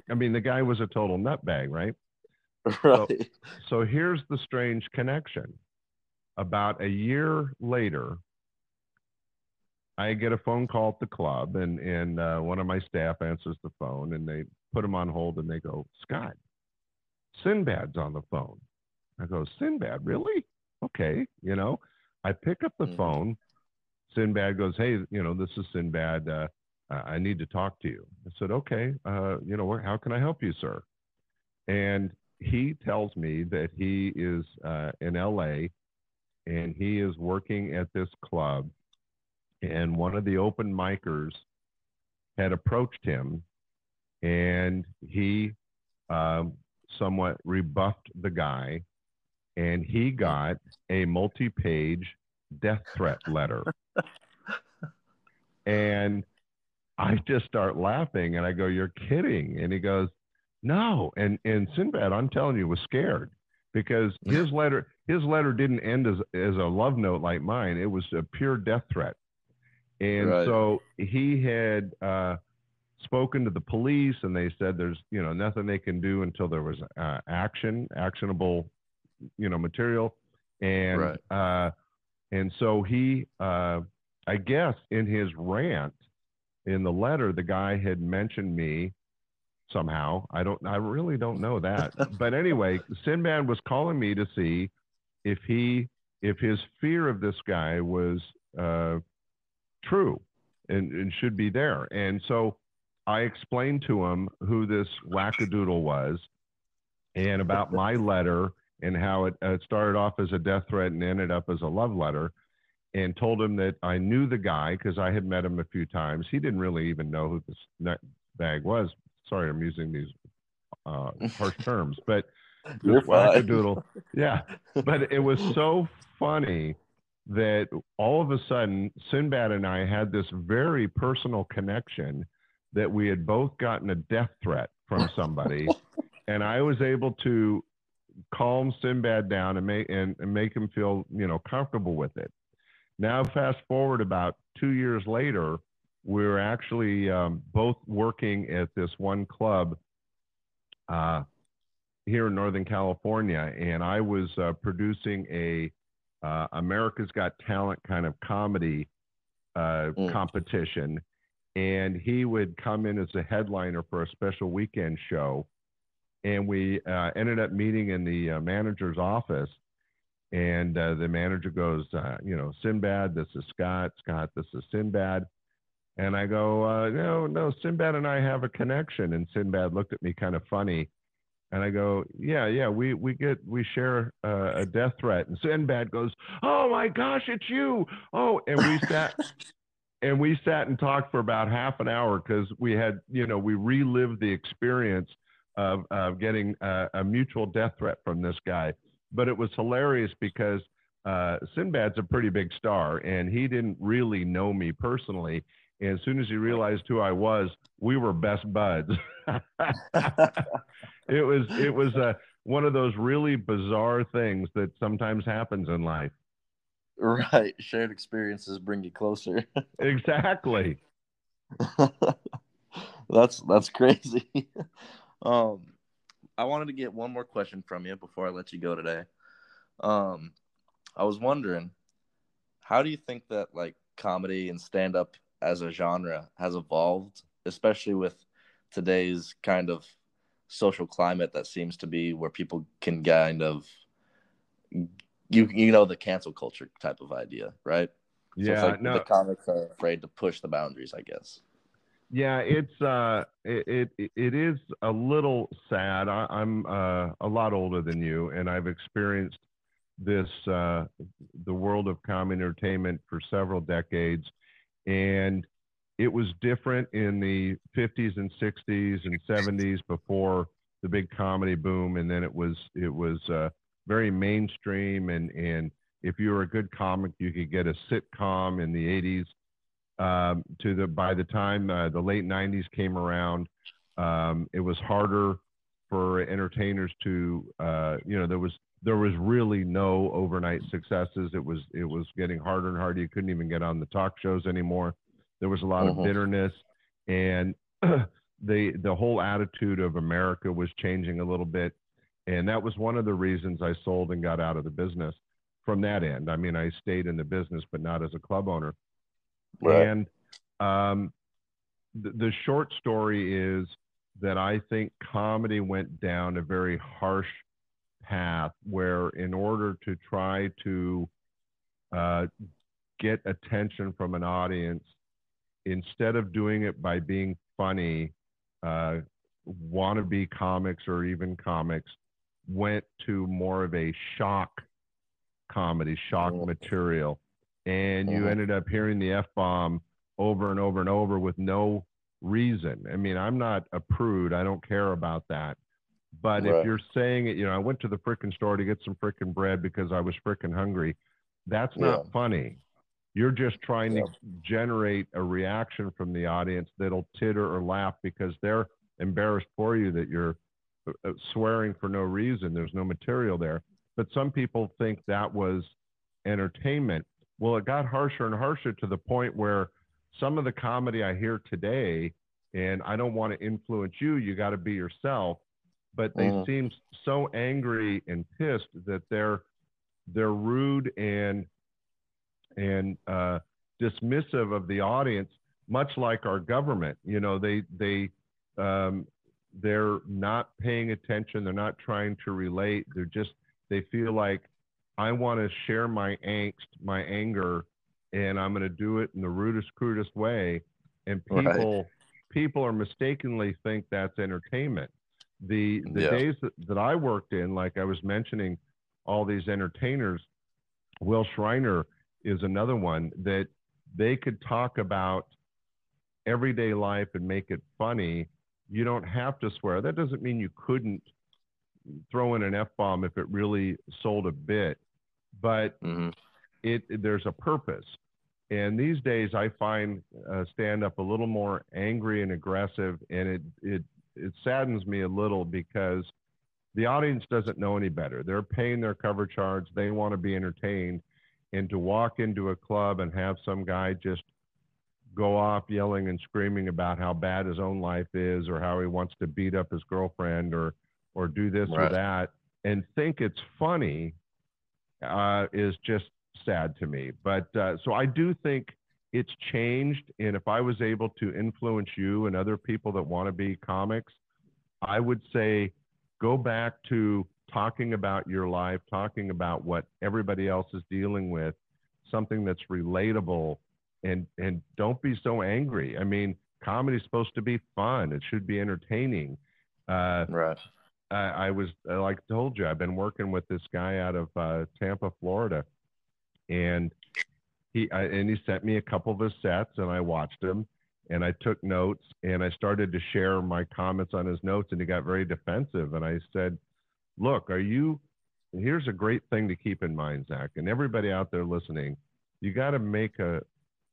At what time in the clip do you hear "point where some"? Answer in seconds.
368.97-370.37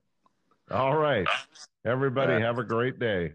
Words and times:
All 0.72 0.96
right. 0.96 1.28
Everybody, 1.86 2.42
have 2.42 2.58
a 2.58 2.64
great 2.64 2.98
day. 2.98 3.34